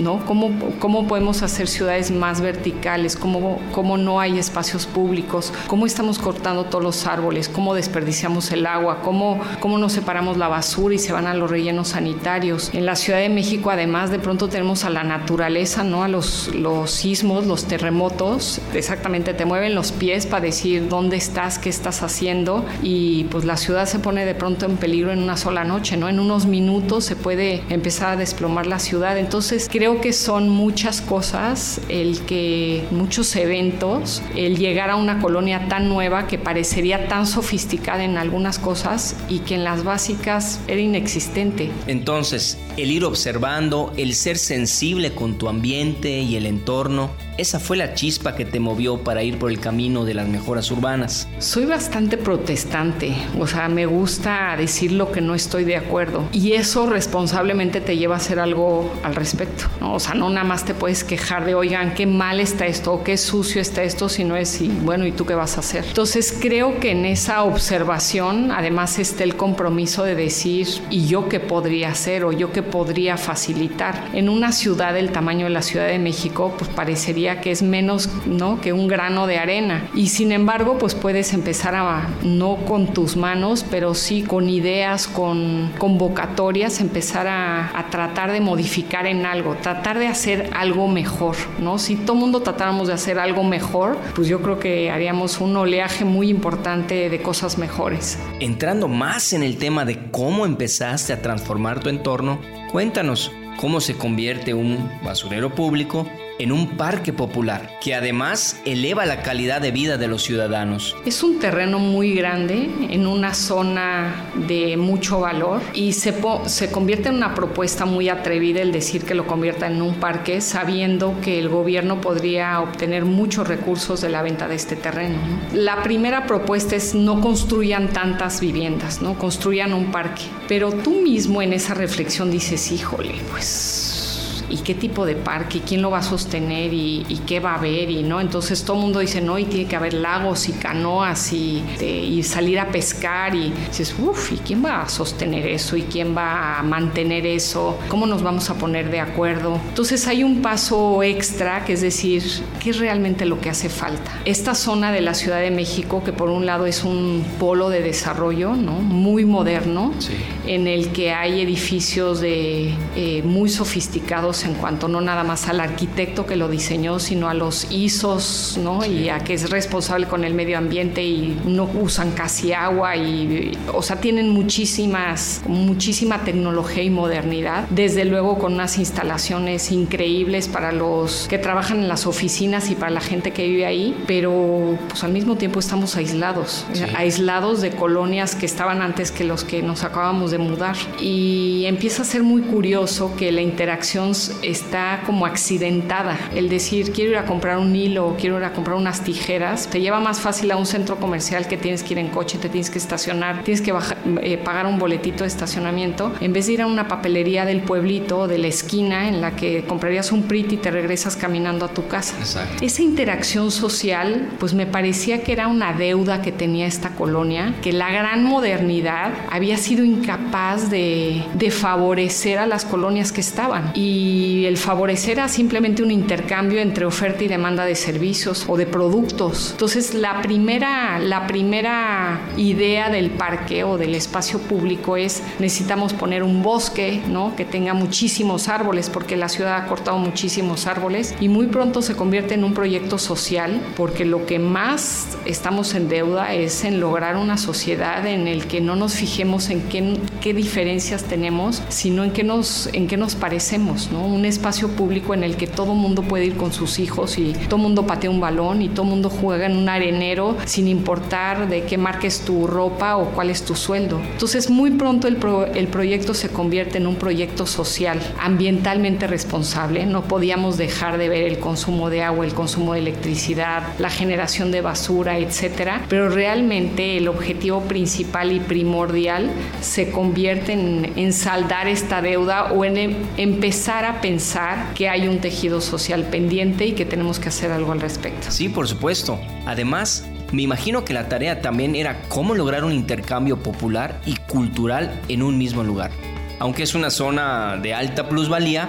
¿no? 0.03 0.25
¿Cómo, 0.26 0.50
¿Cómo 0.79 1.06
podemos 1.06 1.43
hacer 1.43 1.69
ciudades 1.69 2.11
más 2.11 2.41
verticales? 2.41 3.17
¿Cómo, 3.17 3.61
¿Cómo 3.73 3.97
no 3.97 4.20
hay 4.20 4.38
espacios 4.38 4.87
públicos? 4.87 5.53
¿Cómo 5.67 5.87
estamos 5.87 6.19
cortando 6.19 6.65
todos 6.65 6.85
los 6.85 7.06
árboles? 7.06 7.49
¿Cómo 7.49 7.75
desperdiciamos 7.75 8.50
el 8.53 8.67
agua? 8.67 9.00
¿Cómo, 9.03 9.41
cómo 9.61 9.79
nos 9.79 9.93
separamos 9.93 10.37
la 10.37 10.49
basura 10.49 10.94
y 10.94 10.99
se 10.99 11.12
van 11.12 11.26
a 11.26 11.35
los 11.35 11.50
rellenos 11.58 11.88
sanitarios. 11.88 12.70
En 12.72 12.87
la 12.87 12.94
Ciudad 12.94 13.19
de 13.19 13.28
México, 13.28 13.70
además, 13.70 14.10
de 14.10 14.20
pronto 14.20 14.49
tenemos 14.49 14.84
a 14.84 14.90
la 14.90 15.02
naturaleza, 15.02 15.82
¿no? 15.82 16.05
A 16.05 16.08
los, 16.08 16.55
los 16.55 16.93
sismos, 16.93 17.46
los 17.46 17.64
terremotos. 17.64 18.60
Exactamente, 18.75 19.34
te 19.34 19.44
mueven 19.44 19.75
los 19.75 19.90
pies 19.90 20.26
para 20.26 20.43
decir 20.43 20.88
dónde 20.88 21.16
estás, 21.16 21.58
qué 21.58 21.69
estás 21.69 22.02
haciendo. 22.05 22.64
Y 22.82 23.25
pues 23.25 23.44
la 23.44 23.56
ciudad 23.56 23.87
se 23.87 23.99
pone 23.99 24.25
de 24.25 24.37
pronto 24.37 24.66
en 24.66 24.76
peligro 24.76 25.12
en 25.12 25.20
una 25.20 25.37
sola 25.37 25.64
noche, 25.64 25.96
¿no? 25.96 26.08
En 26.08 26.20
unos 26.20 26.46
minutos 26.46 27.05
se 27.05 27.16
puede 27.16 27.62
empezar 27.70 28.10
a 28.10 28.16
desplomar 28.16 28.66
la 28.66 28.78
ciudad. 28.78 29.19
Entonces, 29.19 29.69
creo 29.70 30.00
que 30.00 30.12
son 30.12 30.49
muchas 30.49 31.00
cosas, 31.00 31.81
el 31.88 32.20
que 32.20 32.84
muchos 32.93 33.34
eventos, 33.34 34.22
el 34.37 34.58
llegar 34.58 34.90
a 34.90 34.96
una 34.96 35.20
colonia 35.20 35.66
tan 35.69 35.88
nueva 35.88 36.28
que 36.28 36.38
parecería 36.38 37.08
tan 37.08 37.26
sofisticada 37.26 38.05
en 38.05 38.16
algunas 38.16 38.60
cosas 38.60 39.16
y 39.28 39.40
que 39.40 39.56
en 39.56 39.64
las 39.64 39.82
básicas 39.82 40.60
era 40.69 40.81
inexistente 40.81 41.47
entonces, 41.86 42.58
el 42.76 42.90
ir 42.90 43.04
observando, 43.04 43.92
el 43.96 44.14
ser 44.14 44.38
sensible 44.38 45.12
con 45.12 45.38
tu 45.38 45.48
ambiente 45.48 46.20
y 46.20 46.36
el 46.36 46.46
entorno, 46.46 47.10
esa 47.38 47.60
fue 47.60 47.76
la 47.76 47.94
chispa 47.94 48.34
que 48.34 48.44
te 48.44 48.58
movió 48.58 48.98
para 48.98 49.22
ir 49.22 49.38
por 49.38 49.50
el 49.50 49.60
camino 49.60 50.04
de 50.04 50.14
las 50.14 50.28
mejoras 50.28 50.70
urbanas. 50.72 51.28
Soy 51.38 51.66
bastante 51.66 52.16
protestante, 52.16 53.14
o 53.38 53.46
sea, 53.46 53.68
me 53.68 53.86
gusta 53.86 54.56
decir 54.56 54.90
lo 54.90 55.12
que 55.12 55.20
no 55.20 55.36
estoy 55.36 55.64
de 55.64 55.76
acuerdo 55.76 56.24
y 56.32 56.52
eso 56.52 56.86
responsablemente 56.86 57.80
te 57.80 57.96
lleva 57.96 58.14
a 58.14 58.18
hacer 58.18 58.40
algo 58.40 58.92
al 59.04 59.14
respecto, 59.14 59.64
¿no? 59.80 59.94
O 59.94 60.00
sea, 60.00 60.14
no 60.14 60.28
nada 60.30 60.44
más 60.44 60.64
te 60.64 60.74
puedes 60.74 61.04
quejar 61.04 61.44
de, 61.44 61.54
oigan, 61.54 61.94
qué 61.94 62.06
mal 62.06 62.40
está 62.40 62.66
esto 62.66 62.92
o 62.92 63.04
qué 63.04 63.16
sucio 63.16 63.60
está 63.60 63.84
esto, 63.84 64.08
sino 64.08 64.36
es, 64.36 64.60
y, 64.60 64.68
bueno, 64.68 65.06
¿y 65.06 65.12
tú 65.12 65.24
qué 65.24 65.34
vas 65.34 65.56
a 65.56 65.60
hacer? 65.60 65.84
Entonces 65.86 66.36
creo 66.40 66.80
que 66.80 66.90
en 66.90 67.04
esa 67.04 67.44
observación 67.44 68.50
además 68.50 68.98
está 68.98 69.22
el 69.22 69.36
compromiso 69.36 70.02
de 70.02 70.16
decir, 70.16 70.66
¿y 70.90 71.06
yo 71.06 71.28
qué 71.28 71.38
podría 71.40 71.90
hacer 71.90 72.25
o 72.25 72.32
yo 72.32 72.52
qué 72.52 72.62
podría 72.62 73.17
facilitar? 73.17 74.08
En 74.12 74.29
una 74.29 74.52
ciudad 74.52 74.94
del 74.94 75.11
tamaño 75.11 75.44
de 75.44 75.50
la 75.50 75.62
Ciudad 75.62 75.87
de 75.87 75.99
México, 75.99 76.55
pues 76.58 76.70
parecería 76.70 77.40
que 77.40 77.50
es 77.50 77.62
menos 77.62 78.08
¿no? 78.26 78.61
que 78.61 78.73
un 78.73 78.88
grano 78.88 79.26
de 79.26 79.38
arena. 79.38 79.88
Y 79.94 80.08
sin 80.08 80.32
embargo, 80.32 80.79
pues 80.79 80.94
puedes 80.94 81.32
empezar 81.32 81.75
a, 81.75 82.08
no 82.23 82.56
con 82.67 82.88
tus 82.88 83.17
manos, 83.17 83.64
pero 83.70 83.94
sí 83.94 84.23
con 84.23 84.49
ideas, 84.49 85.08
con 85.08 85.72
convocatorias, 85.79 86.81
empezar 86.81 87.27
a, 87.27 87.79
a 87.79 87.91
tratar 87.91 88.32
de 88.32 88.41
modificar 88.41 89.06
en 89.06 89.27
algo, 89.27 89.56
tratar 89.56 89.98
de 89.98 90.06
hacer 90.06 90.51
algo 90.55 90.89
mejor, 90.89 91.36
¿no? 91.60 91.79
Si 91.79 91.96
todo 91.96 92.17
mundo 92.17 92.41
tratáramos 92.41 92.89
de 92.89 92.94
hacer 92.94 93.19
algo 93.19 93.44
mejor, 93.44 93.96
pues 94.15 94.29
yo 94.29 94.41
creo 94.43 94.58
que 94.58 94.91
haríamos 94.91 95.41
un 95.41 95.56
oleaje 95.56 96.05
muy 96.05 96.29
importante 96.29 97.08
de 97.10 97.22
cosas 97.22 97.58
mejores. 97.58 98.19
Entrando 98.41 98.89
más 98.89 99.32
en 99.32 99.43
el 99.43 99.56
tema 99.56 99.84
de 99.84 100.10
cómo 100.10 100.46
empezaste 100.46 101.12
a 101.12 101.22
transformar 101.29 101.81
tu 101.81 101.91
entorno, 101.91 102.39
cuéntanos 102.73 103.31
cómo 103.61 103.82
se 103.82 103.94
convierte 103.94 104.55
un 104.55 104.91
basurero 105.05 105.55
público 105.55 106.06
en 106.38 106.52
un 106.52 106.76
parque 106.76 107.12
popular 107.12 107.78
que 107.80 107.94
además 107.94 108.60
eleva 108.64 109.06
la 109.06 109.22
calidad 109.22 109.60
de 109.60 109.70
vida 109.70 109.98
de 109.98 110.08
los 110.08 110.22
ciudadanos. 110.22 110.96
Es 111.04 111.22
un 111.22 111.38
terreno 111.38 111.78
muy 111.78 112.14
grande 112.14 112.70
en 112.90 113.06
una 113.06 113.34
zona 113.34 114.30
de 114.46 114.76
mucho 114.76 115.20
valor 115.20 115.60
y 115.74 115.92
se, 115.92 116.14
se 116.46 116.70
convierte 116.70 117.08
en 117.08 117.16
una 117.16 117.34
propuesta 117.34 117.84
muy 117.84 118.08
atrevida 118.08 118.62
el 118.62 118.72
decir 118.72 119.04
que 119.04 119.14
lo 119.14 119.26
convierta 119.26 119.66
en 119.66 119.82
un 119.82 119.94
parque 119.94 120.40
sabiendo 120.40 121.14
que 121.22 121.38
el 121.38 121.48
gobierno 121.48 122.00
podría 122.00 122.60
obtener 122.60 123.04
muchos 123.04 123.48
recursos 123.48 124.00
de 124.00 124.08
la 124.08 124.22
venta 124.22 124.48
de 124.48 124.54
este 124.54 124.76
terreno. 124.76 125.18
La 125.52 125.82
primera 125.82 126.26
propuesta 126.26 126.76
es 126.76 126.94
no 126.94 127.20
construyan 127.20 127.88
tantas 127.88 128.40
viviendas, 128.40 129.02
no 129.02 129.18
construyan 129.18 129.72
un 129.72 129.90
parque, 129.90 130.22
pero 130.46 130.72
tú 130.72 131.02
mismo 131.02 131.42
en 131.42 131.52
esa 131.52 131.74
reflexión 131.74 132.30
dices, 132.30 132.70
híjole, 132.72 133.14
pues 133.30 133.97
y 134.50 134.58
qué 134.58 134.74
tipo 134.74 135.06
de 135.06 135.14
parque, 135.14 135.60
quién 135.67 135.82
lo 135.82 135.90
va 135.90 135.98
a 135.98 136.02
sostener 136.02 136.72
y, 136.72 137.05
qué 137.26 137.40
va 137.40 137.52
a 137.52 137.55
haber 137.56 137.90
y 137.90 138.02
no. 138.02 138.20
Entonces 138.20 138.64
todo 138.64 138.76
el 138.76 138.82
mundo 138.82 139.00
dice, 139.00 139.20
no, 139.20 139.38
y 139.38 139.44
tiene 139.44 139.69
que 139.69 139.76
haber 139.76 139.94
lagos 139.94 140.48
y 140.48 140.52
canoas 140.52 141.32
y, 141.32 141.62
y 141.81 142.22
salir 142.22 142.58
a 142.58 142.69
pescar 142.69 143.34
y 143.34 143.52
dices, 143.69 143.94
uff, 143.98 144.32
¿y 144.32 144.36
quién 144.36 144.64
va 144.64 144.82
a 144.82 144.88
sostener 144.88 145.46
eso? 145.46 145.76
¿Y 145.76 145.82
quién 145.82 146.17
va 146.17 146.58
a 146.58 146.62
mantener 146.62 147.26
eso? 147.26 147.78
¿Cómo 147.88 148.06
nos 148.06 148.22
vamos 148.22 148.50
a 148.50 148.55
poner 148.55 148.90
de 148.90 149.00
acuerdo? 149.00 149.60
Entonces 149.69 150.06
hay 150.06 150.24
un 150.24 150.40
paso 150.43 151.02
extra 151.02 151.64
que 151.64 151.74
es 151.74 151.81
decir, 151.81 152.22
¿qué 152.60 152.70
es 152.70 152.78
realmente 152.78 153.26
lo 153.26 153.40
que 153.40 153.50
hace 153.50 153.69
falta? 153.69 154.10
Esta 154.24 154.55
zona 154.55 154.93
de 154.93 155.00
la 155.00 155.14
Ciudad 155.14 155.40
de 155.40 155.50
México, 155.50 156.02
que 156.05 156.12
por 156.12 156.31
un 156.31 156.46
lado 156.46 156.67
es 156.67 156.84
un 156.84 157.24
polo 157.38 157.69
de 157.69 157.82
desarrollo, 157.82 158.55
¿no? 158.55 158.72
Muy 158.72 159.24
moderno, 159.24 159.93
en 160.46 160.67
el 160.67 160.93
que 160.93 161.12
hay 161.12 161.40
edificios 161.40 162.20
de, 162.20 162.74
eh, 162.96 163.22
muy 163.24 163.48
sofisticados 163.48 164.37
en 164.44 164.54
cuanto 164.54 164.88
no 164.88 165.00
nada 165.00 165.24
más 165.24 165.48
al 165.48 165.60
arquitecto 165.60 166.26
que 166.26 166.36
lo 166.36 166.48
diseñó, 166.48 166.98
sino 166.98 167.28
a 167.28 167.34
los 167.34 167.70
ISOs, 167.70 168.58
¿no? 168.62 168.84
Y 168.84 169.08
a 169.08 169.20
que 169.20 169.34
es 169.34 169.50
responsable 169.50 170.06
con 170.06 170.24
el 170.24 170.34
medio 170.34 170.58
ambiente 170.58 171.04
y 171.04 171.40
no 171.44 171.64
usan 171.64 172.12
casi 172.12 172.52
agua 172.52 172.96
y, 172.96 173.56
o 173.72 173.82
sea, 173.82 174.00
tienen 174.00 174.30
muchísimas, 174.30 175.42
muchísima 175.46 176.24
tecnología 176.24 176.82
y 176.82 176.90
modernidad. 176.90 177.68
Desde 177.70 178.04
luego 178.04 178.38
con 178.38 178.54
unas 178.54 178.78
instalaciones 178.78 179.72
increíbles 179.72 180.48
para 180.48 180.72
los 180.72 181.26
que 181.28 181.38
trabajan 181.38 181.78
en 181.78 181.88
las 181.88 182.06
oficinas 182.06 182.70
y 182.70 182.74
para 182.74 182.90
la 182.90 183.00
gente 183.00 183.32
que 183.32 183.46
vive 183.46 183.66
ahí, 183.66 183.96
pero 184.06 184.78
pues 184.88 185.04
al 185.04 185.12
mismo 185.12 185.36
tiempo 185.36 185.60
estamos 185.60 185.96
aislados, 185.96 186.66
aislados 186.96 187.60
de 187.60 187.70
colonias 187.70 188.34
que 188.34 188.46
estaban 188.46 188.82
antes 188.82 189.10
que 189.10 189.24
los 189.24 189.44
que 189.44 189.62
nos 189.62 189.84
acabamos 189.84 190.30
de 190.30 190.38
mudar. 190.38 190.76
Y 191.00 191.64
empieza 191.66 192.02
a 192.02 192.04
ser 192.04 192.22
muy 192.22 192.42
curioso 192.42 193.14
que 193.16 193.32
la 193.32 193.42
interacción 193.42 194.14
está 194.43 195.03
como 195.06 195.27
accidentada. 195.27 196.19
El 196.35 196.49
decir, 196.49 196.93
quiero 196.93 197.13
ir 197.13 197.17
a 197.19 197.25
comprar 197.25 197.58
un 197.58 197.75
hilo 197.75 198.08
o 198.08 198.17
quiero 198.17 198.39
ir 198.39 198.44
a 198.44 198.53
comprar 198.53 198.77
unas 198.77 199.03
tijeras, 199.03 199.69
te 199.69 199.81
lleva 199.81 200.01
más 200.01 200.20
fácil 200.20 200.51
a 200.51 200.56
un 200.56 200.67
centro 200.67 200.97
comercial 200.97 201.47
que 201.47 201.56
tienes 201.56 201.82
que 201.82 201.94
ir 201.94 201.99
en 201.99 202.08
coche, 202.08 202.39
te 202.39 202.49
tienes 202.49 202.70
que 202.70 202.79
estacionar, 202.79 203.43
tienes 203.44 203.61
que 203.61 203.75
eh, 204.23 204.39
pagar 204.39 204.67
un 204.67 204.79
boletito 204.79 205.25
de 205.25 205.29
estacionamiento, 205.29 206.13
en 206.20 206.32
vez 206.32 206.47
de 206.47 206.55
ir 206.55 206.63
a 206.63 206.67
una 206.67 206.89
papelería 206.89 207.44
del 207.44 207.61
pueblito 207.61 208.20
o 208.20 208.29
de 208.29 208.39
la 208.39 208.49
esquina 208.49 209.08
en 209.08 209.20
la 209.20 209.37
que 209.37 209.65
comprarías 209.65 210.13
un 210.13 210.25
PRIT 210.25 210.53
y 210.53 210.56
te 210.56 210.70
regresas 210.70 211.17
caminando 211.17 211.65
a 211.65 211.69
tu 211.69 211.87
casa. 211.87 212.15
Esa 212.61 212.82
interacción 212.82 213.51
social, 213.51 214.29
pues 214.39 214.55
me 214.55 214.67
parecía 214.67 215.23
que 215.23 215.32
era 215.32 215.49
una 215.49 215.73
deuda 215.73 216.23
que 216.23 216.32
tenía 216.32 216.67
esta 216.67 216.91
colonia, 216.91 217.55
que 217.63 217.73
la 217.73 217.91
gran 217.91 218.25
modernidad 218.25 219.13
había 219.31 219.56
sido 219.56 219.85
incapaz 219.85 220.70
de, 220.70 221.25
de 221.35 221.51
favorecer 221.51 222.39
a 222.39 222.47
las 222.47 222.65
colonias 222.65 223.13
que 223.13 223.20
estaban. 223.20 223.73
Y 223.75 224.18
el 224.46 224.56
favorecer 224.56 225.08
era 225.08 225.29
simplemente 225.29 225.82
un 225.82 225.91
intercambio 225.91 226.60
entre 226.60 226.84
oferta 226.84 227.25
y 227.25 227.29
demanda 227.29 227.65
de 227.65 227.75
servicios 227.75 228.44
o 228.46 228.56
de 228.56 228.67
productos. 228.67 229.53
Entonces, 229.53 229.94
la 229.94 230.20
primera, 230.22 230.98
la 230.98 231.27
primera 231.27 232.20
idea 232.37 232.91
del 232.91 233.10
parque 233.10 233.65
o 233.65 233.79
del 233.79 233.94
espacio 233.94 234.39
público 234.39 234.96
es 234.96 235.22
necesitamos 235.39 235.93
poner 235.93 236.22
un 236.22 236.43
bosque, 236.43 237.01
¿no? 237.08 237.34
Que 237.37 237.44
tenga 237.44 237.75
muchísimos 237.75 238.48
árboles, 238.48 238.91
porque 238.91 239.17
la 239.17 239.29
ciudad 239.29 239.56
ha 239.56 239.67
cortado 239.67 239.98
muchísimos 239.98 240.67
árboles 240.67 241.15
y 241.20 241.29
muy 241.29 241.46
pronto 241.46 241.82
se 241.82 241.96
convierte 241.96 242.34
en 242.34 242.44
un 242.44 242.55
proyecto 242.55 242.98
social, 242.98 243.60
porque 243.77 244.05
lo 244.05 244.27
que 244.27 244.39
más 244.39 245.17
estamos 245.25 245.75
en 245.75 245.89
deuda 245.89 246.34
es 246.34 246.65
en 246.65 246.81
lograr 246.81 247.17
una 247.17 247.37
sociedad 247.37 248.06
en 248.06 248.29
el 248.29 248.46
que 248.46 248.60
no 248.60 248.77
nos 248.77 248.94
fijemos 248.94 249.51
en 249.51 249.63
qué, 249.69 249.98
qué 250.20 250.34
diferencias 250.34 251.05
tenemos, 251.05 251.63
sino 251.69 252.05
en 252.05 252.13
qué 252.13 252.25
nos, 252.25 252.69
en 252.72 252.87
qué 252.87 252.96
nos 252.96 253.15
parecemos, 253.15 253.91
¿no? 253.93 254.07
Un 254.08 254.24
espacio 254.24 254.69
público 254.69 255.15
en 255.15 255.22
el 255.22 255.36
que 255.36 255.46
todo 255.46 255.74
mundo 255.74 256.03
puede 256.03 256.27
ir 256.27 256.36
con 256.36 256.53
sus 256.53 256.79
hijos 256.79 257.19
y 257.19 257.32
todo 257.48 257.58
mundo 257.58 257.86
patea 257.86 258.10
un 258.10 258.20
balón 258.20 258.62
y 258.62 258.69
todo 258.69 258.84
mundo 258.84 259.10
juega 259.10 259.46
en 259.46 259.56
un 259.56 259.69
arenero 259.69 260.36
sin 260.44 260.67
importar 260.67 261.48
de 261.48 261.65
qué 261.65 261.77
marques 261.77 262.20
tu 262.20 262.46
ropa 262.46 262.96
o 262.96 263.10
cuál 263.10 263.31
es 263.31 263.44
tu 263.44 263.55
sueldo. 263.55 264.00
Entonces 264.12 264.50
muy 264.50 264.70
pronto 264.70 265.08
el, 265.08 265.19
el 265.55 265.69
proyecto 265.69 266.15
se 266.15 266.31
convierte 266.31 266.79
en 266.79 266.86
un 266.86 266.96
proyecto 266.96 267.46
social, 267.46 268.00
ambientalmente 268.19 269.06
responsable. 269.06 269.86
No 269.86 270.05
podíamos 270.05 270.56
dejar 270.56 270.98
de 270.98 271.08
ver 271.08 271.24
el 271.24 271.38
consumo 271.38 271.91
de 271.91 272.03
agua, 272.03 272.24
el 272.24 272.34
consumo 272.34 272.72
de 272.72 272.81
electricidad, 272.81 273.62
la 273.79 273.91
generación 273.91 274.50
de 274.50 274.60
basura, 274.60 275.19
etcétera. 275.19 275.82
Pero 275.88 276.08
realmente 276.08 276.96
el 276.96 277.08
objetivo 277.08 277.62
principal 277.62 278.32
y 278.32 278.41
primordial 278.41 279.31
se 279.60 279.91
convierte 279.91 280.53
en, 280.53 280.93
en 280.96 281.12
saldar 281.12 281.69
esta 281.69 282.03
deuda 282.03 282.53
o 282.53 282.65
en 282.65 282.77
em, 282.77 282.96
empezar 283.17 283.84
a 283.84 283.97
pensar 284.00 284.74
que 284.74 284.88
hay 284.88 285.08
un 285.08 285.20
tejido 285.20 285.60
social 285.60 286.05
pendiente 286.05 286.67
y 286.67 286.72
que 286.72 286.84
tenemos 286.84 287.19
que 287.19 287.28
hacer 287.28 287.50
algo 287.50 287.72
al 287.72 287.81
respecto. 287.81 288.31
Sí, 288.31 288.48
por 288.48 288.69
supuesto. 288.69 289.20
Además, 289.46 290.06
me 290.32 290.43
imagino 290.43 290.84
que 290.84 290.93
la 290.93 291.08
tarea 291.08 291.40
también 291.40 291.74
era 291.74 292.02
cómo 292.08 292.34
lograr 292.34 292.64
un 292.64 292.72
intercambio 292.72 293.43
popular 293.43 294.00
y 294.05 294.17
cultural 294.17 295.00
en 295.08 295.22
un 295.22 295.38
mismo 295.38 295.64
lugar. 295.64 295.90
Aunque 296.38 296.62
es 296.62 296.74
una 296.74 296.90
zona 296.90 297.56
de 297.56 297.74
alta 297.74 298.08
plusvalía, 298.08 298.69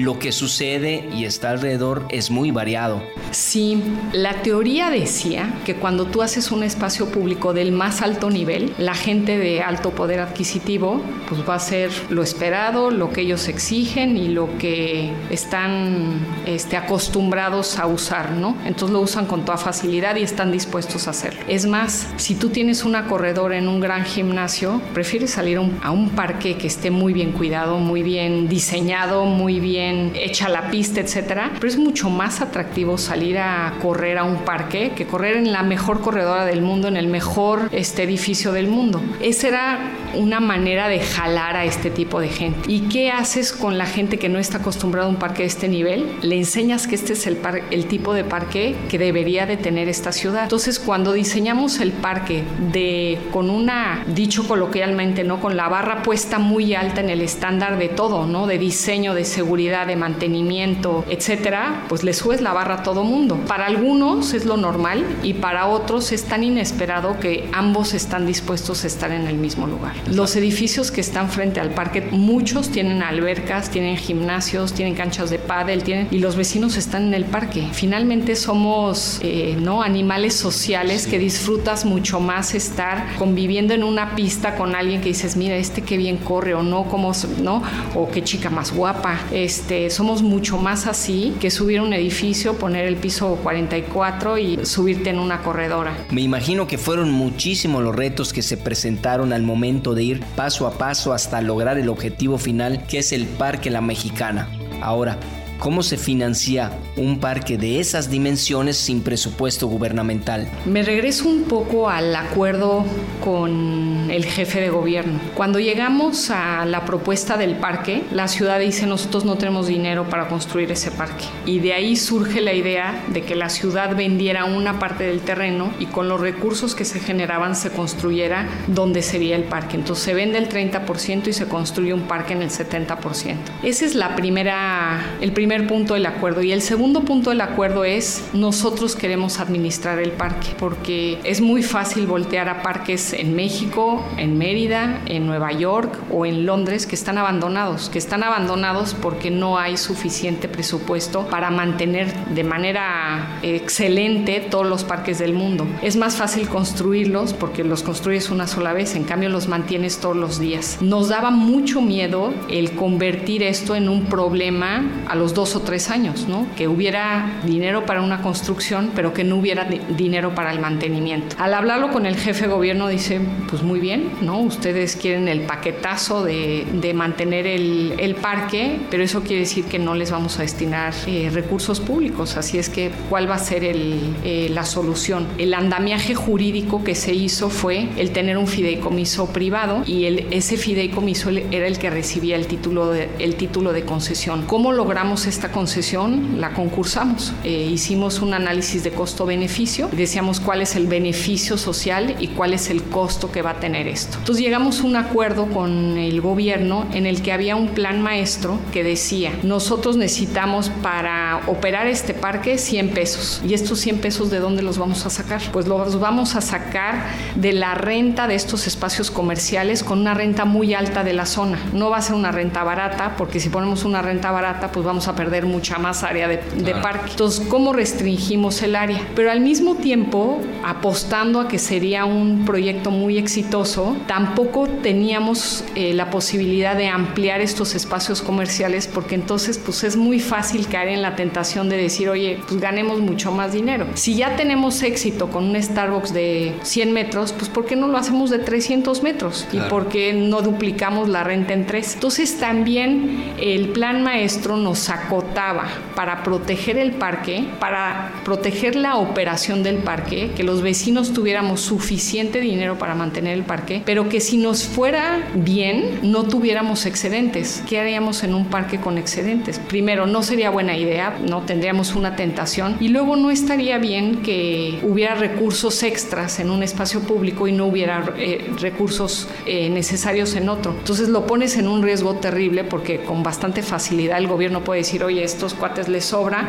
lo 0.00 0.18
que 0.18 0.32
sucede 0.32 1.08
y 1.14 1.24
está 1.24 1.50
alrededor 1.50 2.06
es 2.08 2.30
muy 2.30 2.50
variado. 2.50 3.02
Sí, 3.30 3.82
la 4.12 4.42
teoría 4.42 4.90
decía 4.90 5.54
que 5.64 5.76
cuando 5.76 6.06
tú 6.06 6.22
haces 6.22 6.50
un 6.50 6.62
espacio 6.62 7.10
público 7.10 7.52
del 7.52 7.72
más 7.72 8.02
alto 8.02 8.30
nivel, 8.30 8.72
la 8.78 8.94
gente 8.94 9.38
de 9.38 9.62
alto 9.62 9.90
poder 9.90 10.20
adquisitivo 10.20 11.00
pues 11.28 11.48
va 11.48 11.54
a 11.54 11.56
hacer 11.56 11.90
lo 12.10 12.22
esperado, 12.22 12.90
lo 12.90 13.12
que 13.12 13.20
ellos 13.20 13.46
exigen 13.48 14.16
y 14.16 14.28
lo 14.28 14.58
que 14.58 15.12
están 15.30 16.26
este, 16.46 16.76
acostumbrados 16.76 17.78
a 17.78 17.86
usar, 17.86 18.32
¿no? 18.32 18.56
Entonces 18.64 18.90
lo 18.90 19.00
usan 19.00 19.26
con 19.26 19.44
toda 19.44 19.58
facilidad 19.58 20.16
y 20.16 20.22
están 20.22 20.50
dispuestos 20.50 21.06
a 21.06 21.10
hacerlo. 21.10 21.40
Es 21.46 21.66
más, 21.66 22.08
si 22.16 22.34
tú 22.34 22.48
tienes 22.48 22.84
una 22.84 23.06
corredora 23.06 23.56
en 23.58 23.68
un 23.68 23.80
gran 23.80 24.04
gimnasio, 24.04 24.80
prefieres 24.92 25.30
salir 25.30 25.58
a 25.58 25.60
un, 25.60 25.78
a 25.82 25.90
un 25.90 26.10
parque 26.10 26.56
que 26.56 26.66
esté 26.66 26.90
muy 26.90 27.12
bien 27.12 27.32
cuidado, 27.32 27.78
muy 27.78 28.02
bien 28.02 28.48
diseñado, 28.48 29.24
muy 29.24 29.60
bien 29.60 29.89
hecha 30.14 30.48
la 30.48 30.70
pista, 30.70 31.00
etcétera, 31.00 31.52
pero 31.54 31.68
es 31.68 31.78
mucho 31.78 32.10
más 32.10 32.40
atractivo 32.40 32.98
salir 32.98 33.38
a 33.38 33.74
correr 33.82 34.18
a 34.18 34.24
un 34.24 34.44
parque 34.44 34.92
que 34.96 35.06
correr 35.06 35.36
en 35.36 35.52
la 35.52 35.62
mejor 35.62 36.00
corredora 36.00 36.44
del 36.44 36.62
mundo, 36.62 36.88
en 36.88 36.96
el 36.96 37.06
mejor 37.06 37.68
este, 37.72 38.02
edificio 38.02 38.52
del 38.52 38.68
mundo. 38.68 39.00
Esa 39.20 39.48
era 39.48 39.78
una 40.14 40.40
manera 40.40 40.88
de 40.88 41.00
jalar 41.00 41.56
a 41.56 41.64
este 41.64 41.90
tipo 41.90 42.20
de 42.20 42.28
gente. 42.28 42.60
¿Y 42.70 42.88
qué 42.88 43.10
haces 43.10 43.52
con 43.52 43.78
la 43.78 43.86
gente 43.86 44.18
que 44.18 44.28
no 44.28 44.38
está 44.38 44.58
acostumbrada 44.58 45.06
a 45.06 45.10
un 45.10 45.16
parque 45.16 45.42
de 45.42 45.48
este 45.48 45.68
nivel? 45.68 46.06
Le 46.22 46.36
enseñas 46.36 46.86
que 46.86 46.94
este 46.94 47.12
es 47.14 47.26
el, 47.26 47.38
tipo 47.86 48.14
de 48.14 48.24
parque 48.24 48.76
que 48.88 48.98
debería 48.98 49.46
de 49.46 49.56
tener 49.56 49.88
esta 49.88 50.12
ciudad. 50.12 50.44
Entonces, 50.44 50.78
cuando 50.78 51.12
diseñamos 51.12 51.80
el 51.80 51.92
parque 51.92 52.44
de 52.72 53.18
con 53.30 53.50
una 53.50 54.04
dicho 54.06 54.46
coloquialmente, 54.46 55.24
no 55.24 55.40
con 55.40 55.56
la 55.56 55.68
barra 55.68 56.02
puesta 56.02 56.38
muy 56.38 56.74
alta 56.74 57.00
en 57.00 57.10
el 57.10 57.20
estándar 57.20 57.78
de 57.78 57.88
todo, 57.88 58.26
¿no? 58.26 58.46
De 58.46 58.58
diseño, 58.58 59.14
de 59.14 59.24
seguridad, 59.24 59.86
de 59.86 59.96
mantenimiento, 59.96 61.04
etcétera, 61.08 61.84
pues 61.88 62.04
le 62.04 62.12
subes 62.12 62.40
la 62.40 62.52
barra 62.52 62.74
a 62.74 62.82
todo 62.82 63.04
mundo. 63.04 63.36
Para 63.46 63.66
algunos 63.66 64.34
es 64.34 64.44
lo 64.44 64.56
normal 64.56 65.04
y 65.22 65.34
para 65.34 65.66
otros 65.66 66.12
es 66.12 66.24
tan 66.24 66.44
inesperado 66.44 67.18
que 67.18 67.48
ambos 67.52 67.94
están 67.94 68.26
dispuestos 68.26 68.84
a 68.84 68.86
estar 68.86 69.10
en 69.10 69.26
el 69.26 69.36
mismo 69.36 69.66
lugar. 69.66 69.94
Los 70.12 70.36
edificios 70.36 70.90
que 70.90 71.00
están 71.00 71.30
frente 71.30 71.60
al 71.60 71.70
parque, 71.70 72.02
muchos 72.10 72.70
tienen 72.70 73.02
albercas, 73.02 73.70
tienen 73.70 73.96
gimnasios, 73.96 74.72
tienen 74.72 74.94
canchas 74.94 75.30
de 75.30 75.38
pádel, 75.38 75.82
tienen 75.82 76.08
y 76.10 76.18
los 76.18 76.36
vecinos 76.36 76.76
están 76.76 77.08
en 77.08 77.14
el 77.14 77.24
parque. 77.24 77.68
Finalmente 77.72 78.36
somos 78.36 79.20
eh, 79.22 79.56
no 79.60 79.82
animales 79.82 80.34
sociales 80.34 81.06
que 81.06 81.18
disfrutas 81.18 81.84
mucho 81.84 82.20
más 82.20 82.54
estar 82.54 83.16
conviviendo 83.18 83.74
en 83.74 83.84
una 83.84 84.14
pista 84.14 84.56
con 84.56 84.74
alguien 84.74 85.00
que 85.00 85.08
dices, 85.08 85.36
mira, 85.36 85.56
este 85.56 85.82
qué 85.82 85.96
bien 85.96 86.16
corre 86.18 86.54
o 86.54 86.62
no, 86.62 86.84
como 86.84 87.12
no, 87.40 87.62
o 87.94 88.10
qué 88.10 88.22
chica 88.22 88.50
más 88.50 88.72
guapa. 88.72 89.18
Este 89.32 89.60
este, 89.70 89.90
somos 89.90 90.22
mucho 90.22 90.58
más 90.58 90.86
así 90.86 91.34
que 91.38 91.50
subir 91.50 91.78
a 91.78 91.82
un 91.82 91.92
edificio, 91.92 92.54
poner 92.54 92.86
el 92.86 92.96
piso 92.96 93.38
44 93.42 94.36
y 94.38 94.66
subirte 94.66 95.10
en 95.10 95.20
una 95.20 95.42
corredora. 95.42 95.96
Me 96.10 96.22
imagino 96.22 96.66
que 96.66 96.76
fueron 96.76 97.12
muchísimos 97.12 97.84
los 97.84 97.94
retos 97.94 98.32
que 98.32 98.42
se 98.42 98.56
presentaron 98.56 99.32
al 99.32 99.42
momento 99.42 99.89
de 99.94 100.02
ir 100.02 100.24
paso 100.36 100.66
a 100.66 100.72
paso 100.72 101.12
hasta 101.12 101.40
lograr 101.40 101.78
el 101.78 101.88
objetivo 101.88 102.38
final 102.38 102.86
que 102.86 102.98
es 102.98 103.12
el 103.12 103.26
Parque 103.26 103.70
La 103.70 103.80
Mexicana. 103.80 104.48
Ahora, 104.80 105.18
¿Cómo 105.60 105.82
se 105.82 105.98
financia 105.98 106.72
un 106.96 107.20
parque 107.20 107.58
de 107.58 107.80
esas 107.80 108.08
dimensiones 108.08 108.78
sin 108.78 109.02
presupuesto 109.02 109.66
gubernamental? 109.66 110.48
Me 110.64 110.82
regreso 110.82 111.28
un 111.28 111.42
poco 111.42 111.90
al 111.90 112.16
acuerdo 112.16 112.86
con 113.22 114.10
el 114.10 114.24
jefe 114.24 114.62
de 114.62 114.70
gobierno. 114.70 115.20
Cuando 115.34 115.60
llegamos 115.60 116.30
a 116.30 116.64
la 116.64 116.86
propuesta 116.86 117.36
del 117.36 117.56
parque, 117.56 118.04
la 118.10 118.26
ciudad 118.26 118.58
dice 118.58 118.86
nosotros 118.86 119.26
no 119.26 119.36
tenemos 119.36 119.66
dinero 119.66 120.08
para 120.08 120.28
construir 120.28 120.72
ese 120.72 120.90
parque. 120.92 121.26
Y 121.44 121.58
de 121.58 121.74
ahí 121.74 121.94
surge 121.94 122.40
la 122.40 122.54
idea 122.54 123.04
de 123.08 123.20
que 123.20 123.34
la 123.34 123.50
ciudad 123.50 123.94
vendiera 123.94 124.46
una 124.46 124.78
parte 124.78 125.04
del 125.04 125.20
terreno 125.20 125.74
y 125.78 125.84
con 125.86 126.08
los 126.08 126.22
recursos 126.22 126.74
que 126.74 126.86
se 126.86 127.00
generaban 127.00 127.54
se 127.54 127.68
construyera 127.68 128.48
donde 128.66 129.02
sería 129.02 129.36
el 129.36 129.44
parque. 129.44 129.76
Entonces 129.76 130.06
se 130.06 130.14
vende 130.14 130.38
el 130.38 130.48
30% 130.48 131.28
y 131.28 131.34
se 131.34 131.46
construye 131.48 131.92
un 131.92 132.08
parque 132.08 132.32
en 132.32 132.40
el 132.40 132.48
70%. 132.48 133.36
Ese 133.62 133.84
es 133.84 133.94
la 133.94 134.16
primera, 134.16 135.04
el 135.20 135.32
primer 135.32 135.49
primer 135.50 135.66
punto 135.66 135.94
del 135.94 136.06
acuerdo. 136.06 136.42
Y 136.42 136.52
el 136.52 136.62
segundo 136.62 137.00
punto 137.00 137.30
del 137.30 137.40
acuerdo 137.40 137.82
es 137.82 138.30
nosotros 138.32 138.94
queremos 138.94 139.40
administrar 139.40 139.98
el 139.98 140.12
parque, 140.12 140.50
porque 140.56 141.18
es 141.24 141.40
muy 141.40 141.64
fácil 141.64 142.06
voltear 142.06 142.48
a 142.48 142.62
parques 142.62 143.12
en 143.12 143.34
México, 143.34 144.04
en 144.16 144.38
Mérida, 144.38 145.00
en 145.06 145.26
Nueva 145.26 145.50
York 145.50 145.92
o 146.08 146.24
en 146.24 146.46
Londres 146.46 146.86
que 146.86 146.94
están 146.94 147.18
abandonados, 147.18 147.90
que 147.90 147.98
están 147.98 148.22
abandonados 148.22 148.94
porque 148.94 149.32
no 149.32 149.58
hay 149.58 149.76
suficiente 149.76 150.46
presupuesto 150.46 151.26
para 151.26 151.50
mantener 151.50 152.14
de 152.26 152.44
manera 152.44 153.40
excelente 153.42 154.46
todos 154.50 154.68
los 154.68 154.84
parques 154.84 155.18
del 155.18 155.32
mundo. 155.32 155.66
Es 155.82 155.96
más 155.96 156.14
fácil 156.14 156.48
construirlos 156.48 157.32
porque 157.32 157.64
los 157.64 157.82
construyes 157.82 158.30
una 158.30 158.46
sola 158.46 158.72
vez, 158.72 158.94
en 158.94 159.02
cambio 159.02 159.28
los 159.28 159.48
mantienes 159.48 159.98
todos 159.98 160.16
los 160.16 160.38
días. 160.38 160.78
Nos 160.80 161.08
daba 161.08 161.32
mucho 161.32 161.80
miedo 161.80 162.32
el 162.48 162.70
convertir 162.76 163.42
esto 163.42 163.74
en 163.74 163.88
un 163.88 164.04
problema 164.04 164.84
a 165.08 165.16
los 165.16 165.34
dos 165.34 165.39
o 165.40 165.60
tres 165.60 165.90
años, 165.90 166.26
¿no? 166.28 166.46
Que 166.56 166.68
hubiera 166.68 167.40
dinero 167.44 167.86
para 167.86 168.02
una 168.02 168.22
construcción, 168.22 168.92
pero 168.94 169.12
que 169.12 169.24
no 169.24 169.36
hubiera 169.36 169.64
dinero 169.64 170.34
para 170.34 170.52
el 170.52 170.60
mantenimiento. 170.60 171.36
Al 171.38 171.54
hablarlo 171.54 171.90
con 171.90 172.06
el 172.06 172.16
jefe 172.16 172.46
de 172.46 172.52
gobierno 172.52 172.88
dice, 172.88 173.20
pues 173.48 173.62
muy 173.62 173.80
bien, 173.80 174.10
¿no? 174.20 174.38
Ustedes 174.40 174.96
quieren 174.96 175.28
el 175.28 175.42
paquetazo 175.42 176.24
de, 176.24 176.66
de 176.72 176.94
mantener 176.94 177.46
el, 177.46 177.94
el, 177.98 178.14
parque, 178.14 178.78
pero 178.90 179.02
eso 179.02 179.22
quiere 179.22 179.40
decir 179.40 179.64
que 179.64 179.78
no 179.78 179.94
les 179.94 180.10
vamos 180.10 180.38
a 180.38 180.42
destinar 180.42 180.92
eh, 181.06 181.30
recursos 181.32 181.80
públicos. 181.80 182.36
Así 182.36 182.58
es 182.58 182.68
que, 182.68 182.90
¿cuál 183.08 183.30
va 183.30 183.36
a 183.36 183.38
ser 183.38 183.64
el, 183.64 184.14
eh, 184.24 184.48
la 184.52 184.64
solución? 184.64 185.26
El 185.38 185.54
andamiaje 185.54 186.14
jurídico 186.14 186.84
que 186.84 186.94
se 186.94 187.14
hizo 187.14 187.48
fue 187.48 187.88
el 187.96 188.10
tener 188.10 188.36
un 188.36 188.46
fideicomiso 188.46 189.32
privado 189.32 189.82
y 189.86 190.04
el, 190.04 190.26
ese 190.30 190.56
fideicomiso 190.56 191.30
era 191.30 191.66
el 191.66 191.78
que 191.78 191.90
recibía 191.90 192.36
el 192.36 192.46
título 192.46 192.90
de, 192.90 193.08
el 193.18 193.36
título 193.36 193.72
de 193.72 193.84
concesión. 193.84 194.44
¿Cómo 194.46 194.72
logramos 194.72 195.26
esta 195.30 195.50
concesión? 195.50 196.40
La 196.40 196.52
concursamos. 196.52 197.32
Eh, 197.44 197.68
hicimos 197.70 198.20
un 198.20 198.34
análisis 198.34 198.82
de 198.82 198.90
costo-beneficio 198.90 199.88
y 199.92 199.96
decíamos 199.96 200.40
cuál 200.40 200.62
es 200.62 200.76
el 200.76 200.86
beneficio 200.86 201.56
social 201.56 202.16
y 202.18 202.28
cuál 202.28 202.52
es 202.52 202.70
el 202.70 202.82
costo 202.82 203.32
que 203.32 203.42
va 203.42 203.50
a 203.50 203.60
tener 203.60 203.88
esto. 203.88 204.18
Entonces 204.18 204.44
llegamos 204.44 204.80
a 204.80 204.84
un 204.84 204.96
acuerdo 204.96 205.46
con 205.46 205.96
el 205.96 206.20
gobierno 206.20 206.86
en 206.92 207.06
el 207.06 207.22
que 207.22 207.32
había 207.32 207.56
un 207.56 207.68
plan 207.68 208.02
maestro 208.02 208.58
que 208.72 208.84
decía, 208.84 209.32
nosotros 209.42 209.96
necesitamos 209.96 210.70
para 210.82 211.40
operar 211.46 211.86
este 211.86 212.14
parque 212.14 212.58
100 212.58 212.90
pesos. 212.90 213.42
¿Y 213.46 213.54
estos 213.54 213.80
100 213.80 213.98
pesos 214.00 214.30
de 214.30 214.38
dónde 214.38 214.62
los 214.62 214.78
vamos 214.78 215.06
a 215.06 215.10
sacar? 215.10 215.40
Pues 215.52 215.66
los 215.66 216.00
vamos 216.00 216.36
a 216.36 216.40
sacar 216.40 217.04
de 217.36 217.52
la 217.52 217.74
renta 217.74 218.26
de 218.26 218.34
estos 218.34 218.66
espacios 218.66 219.10
comerciales 219.10 219.84
con 219.84 220.00
una 220.00 220.14
renta 220.14 220.44
muy 220.44 220.74
alta 220.74 221.04
de 221.04 221.12
la 221.12 221.26
zona. 221.26 221.58
No 221.72 221.90
va 221.90 221.98
a 221.98 222.02
ser 222.02 222.14
una 222.14 222.32
renta 222.32 222.64
barata, 222.64 223.14
porque 223.16 223.40
si 223.40 223.48
ponemos 223.48 223.84
una 223.84 224.02
renta 224.02 224.30
barata, 224.30 224.72
pues 224.72 224.84
vamos 224.84 225.08
a 225.08 225.14
perder 225.20 225.44
mucha 225.44 225.76
más 225.76 226.02
área 226.02 226.28
de, 226.28 226.38
parque. 226.82 227.10
Entonces, 227.10 227.46
¿cómo 227.46 227.74
restringimos 227.74 228.62
el 228.62 228.74
área? 228.74 229.06
Pero 229.14 229.30
al 229.30 229.42
mismo 229.42 229.74
tiempo, 229.74 230.40
apostando 230.64 231.40
a 231.40 231.46
que 231.46 231.58
sería 231.58 232.06
un 232.06 232.46
proyecto 232.46 232.90
muy 232.90 233.18
exitoso, 233.18 233.98
tampoco 234.06 234.66
teníamos 234.66 235.62
eh, 235.74 235.92
la 235.92 236.08
posibilidad 236.08 236.74
de 236.74 236.88
ampliar 236.88 237.42
estos 237.42 237.74
espacios 237.74 238.22
comerciales, 238.22 238.86
porque 238.86 239.14
entonces, 239.14 239.58
pues 239.58 239.84
es 239.84 239.94
muy 239.94 240.20
fácil 240.20 240.66
caer 240.68 240.88
en 240.88 241.02
la 241.02 241.16
tentación 241.16 241.68
de 241.68 241.76
decir, 241.76 242.08
oye, 242.08 242.38
pues 242.48 242.58
ganemos 242.58 243.00
mucho 243.00 243.30
más 243.30 243.52
dinero. 243.52 243.88
Si 243.96 244.14
ya 244.14 244.36
tenemos 244.36 244.82
éxito 244.82 245.28
con 245.28 245.44
un 245.50 245.62
Starbucks 245.62 246.14
de 246.14 246.54
100 246.62 246.94
metros, 246.94 247.34
pues 247.34 247.50
¿por 247.50 247.66
qué 247.66 247.76
no 247.76 247.88
lo 247.88 247.98
hacemos 247.98 248.30
de 248.30 248.38
300 248.38 249.02
metros? 249.02 249.46
¿Y 249.52 249.58
por 249.68 249.88
qué 249.90 250.14
no 250.14 250.40
duplicamos 250.40 251.10
la 251.10 251.24
renta 251.24 251.52
en 251.52 251.66
tres? 251.66 251.92
Entonces 251.92 252.38
también 252.38 253.34
el 253.38 253.68
plan 253.68 254.02
maestro 254.02 254.56
nos 254.56 254.88
acotaba 255.04 255.68
para 255.94 256.22
proteger 256.22 256.78
el 256.78 256.92
parque, 256.92 257.44
para 257.58 258.12
proteger 258.24 258.76
la 258.76 258.96
operación 258.96 259.62
del 259.62 259.76
parque, 259.76 260.30
que 260.36 260.42
los 260.42 260.62
vecinos 260.62 261.12
tuviéramos 261.12 261.60
suficiente 261.60 262.40
dinero 262.40 262.78
para 262.78 262.94
mantener 262.94 263.34
el 263.34 263.44
parque, 263.44 263.82
pero 263.84 264.08
que 264.08 264.20
si 264.20 264.36
nos 264.36 264.64
fuera 264.64 265.20
bien, 265.34 266.00
no 266.02 266.24
tuviéramos 266.24 266.86
excedentes. 266.86 267.62
¿Qué 267.68 267.78
haríamos 267.78 268.22
en 268.22 268.34
un 268.34 268.46
parque 268.46 268.80
con 268.80 268.98
excedentes? 268.98 269.58
Primero, 269.58 270.06
no 270.06 270.22
sería 270.22 270.50
buena 270.50 270.76
idea, 270.76 271.18
no 271.26 271.42
tendríamos 271.42 271.94
una 271.94 272.16
tentación 272.16 272.76
y 272.80 272.88
luego 272.88 273.16
no 273.16 273.30
estaría 273.30 273.78
bien 273.78 274.22
que 274.22 274.78
hubiera 274.82 275.14
recursos 275.14 275.82
extras 275.82 276.40
en 276.40 276.50
un 276.50 276.62
espacio 276.62 277.00
público 277.00 277.48
y 277.48 277.52
no 277.52 277.66
hubiera 277.66 278.04
eh, 278.16 278.50
recursos 278.60 279.28
eh, 279.46 279.68
necesarios 279.70 280.34
en 280.36 280.48
otro. 280.48 280.72
Entonces 280.72 281.08
lo 281.08 281.26
pones 281.26 281.56
en 281.56 281.68
un 281.68 281.82
riesgo 281.82 282.14
terrible 282.14 282.64
porque 282.64 283.00
con 283.00 283.22
bastante 283.22 283.62
facilidad 283.62 284.18
el 284.18 284.26
gobierno 284.26 284.62
puede 284.62 284.80
decir, 284.80 284.89
oye, 285.02 285.24
estos 285.24 285.54
cuates 285.54 285.88
les 285.88 286.04
sobra, 286.04 286.48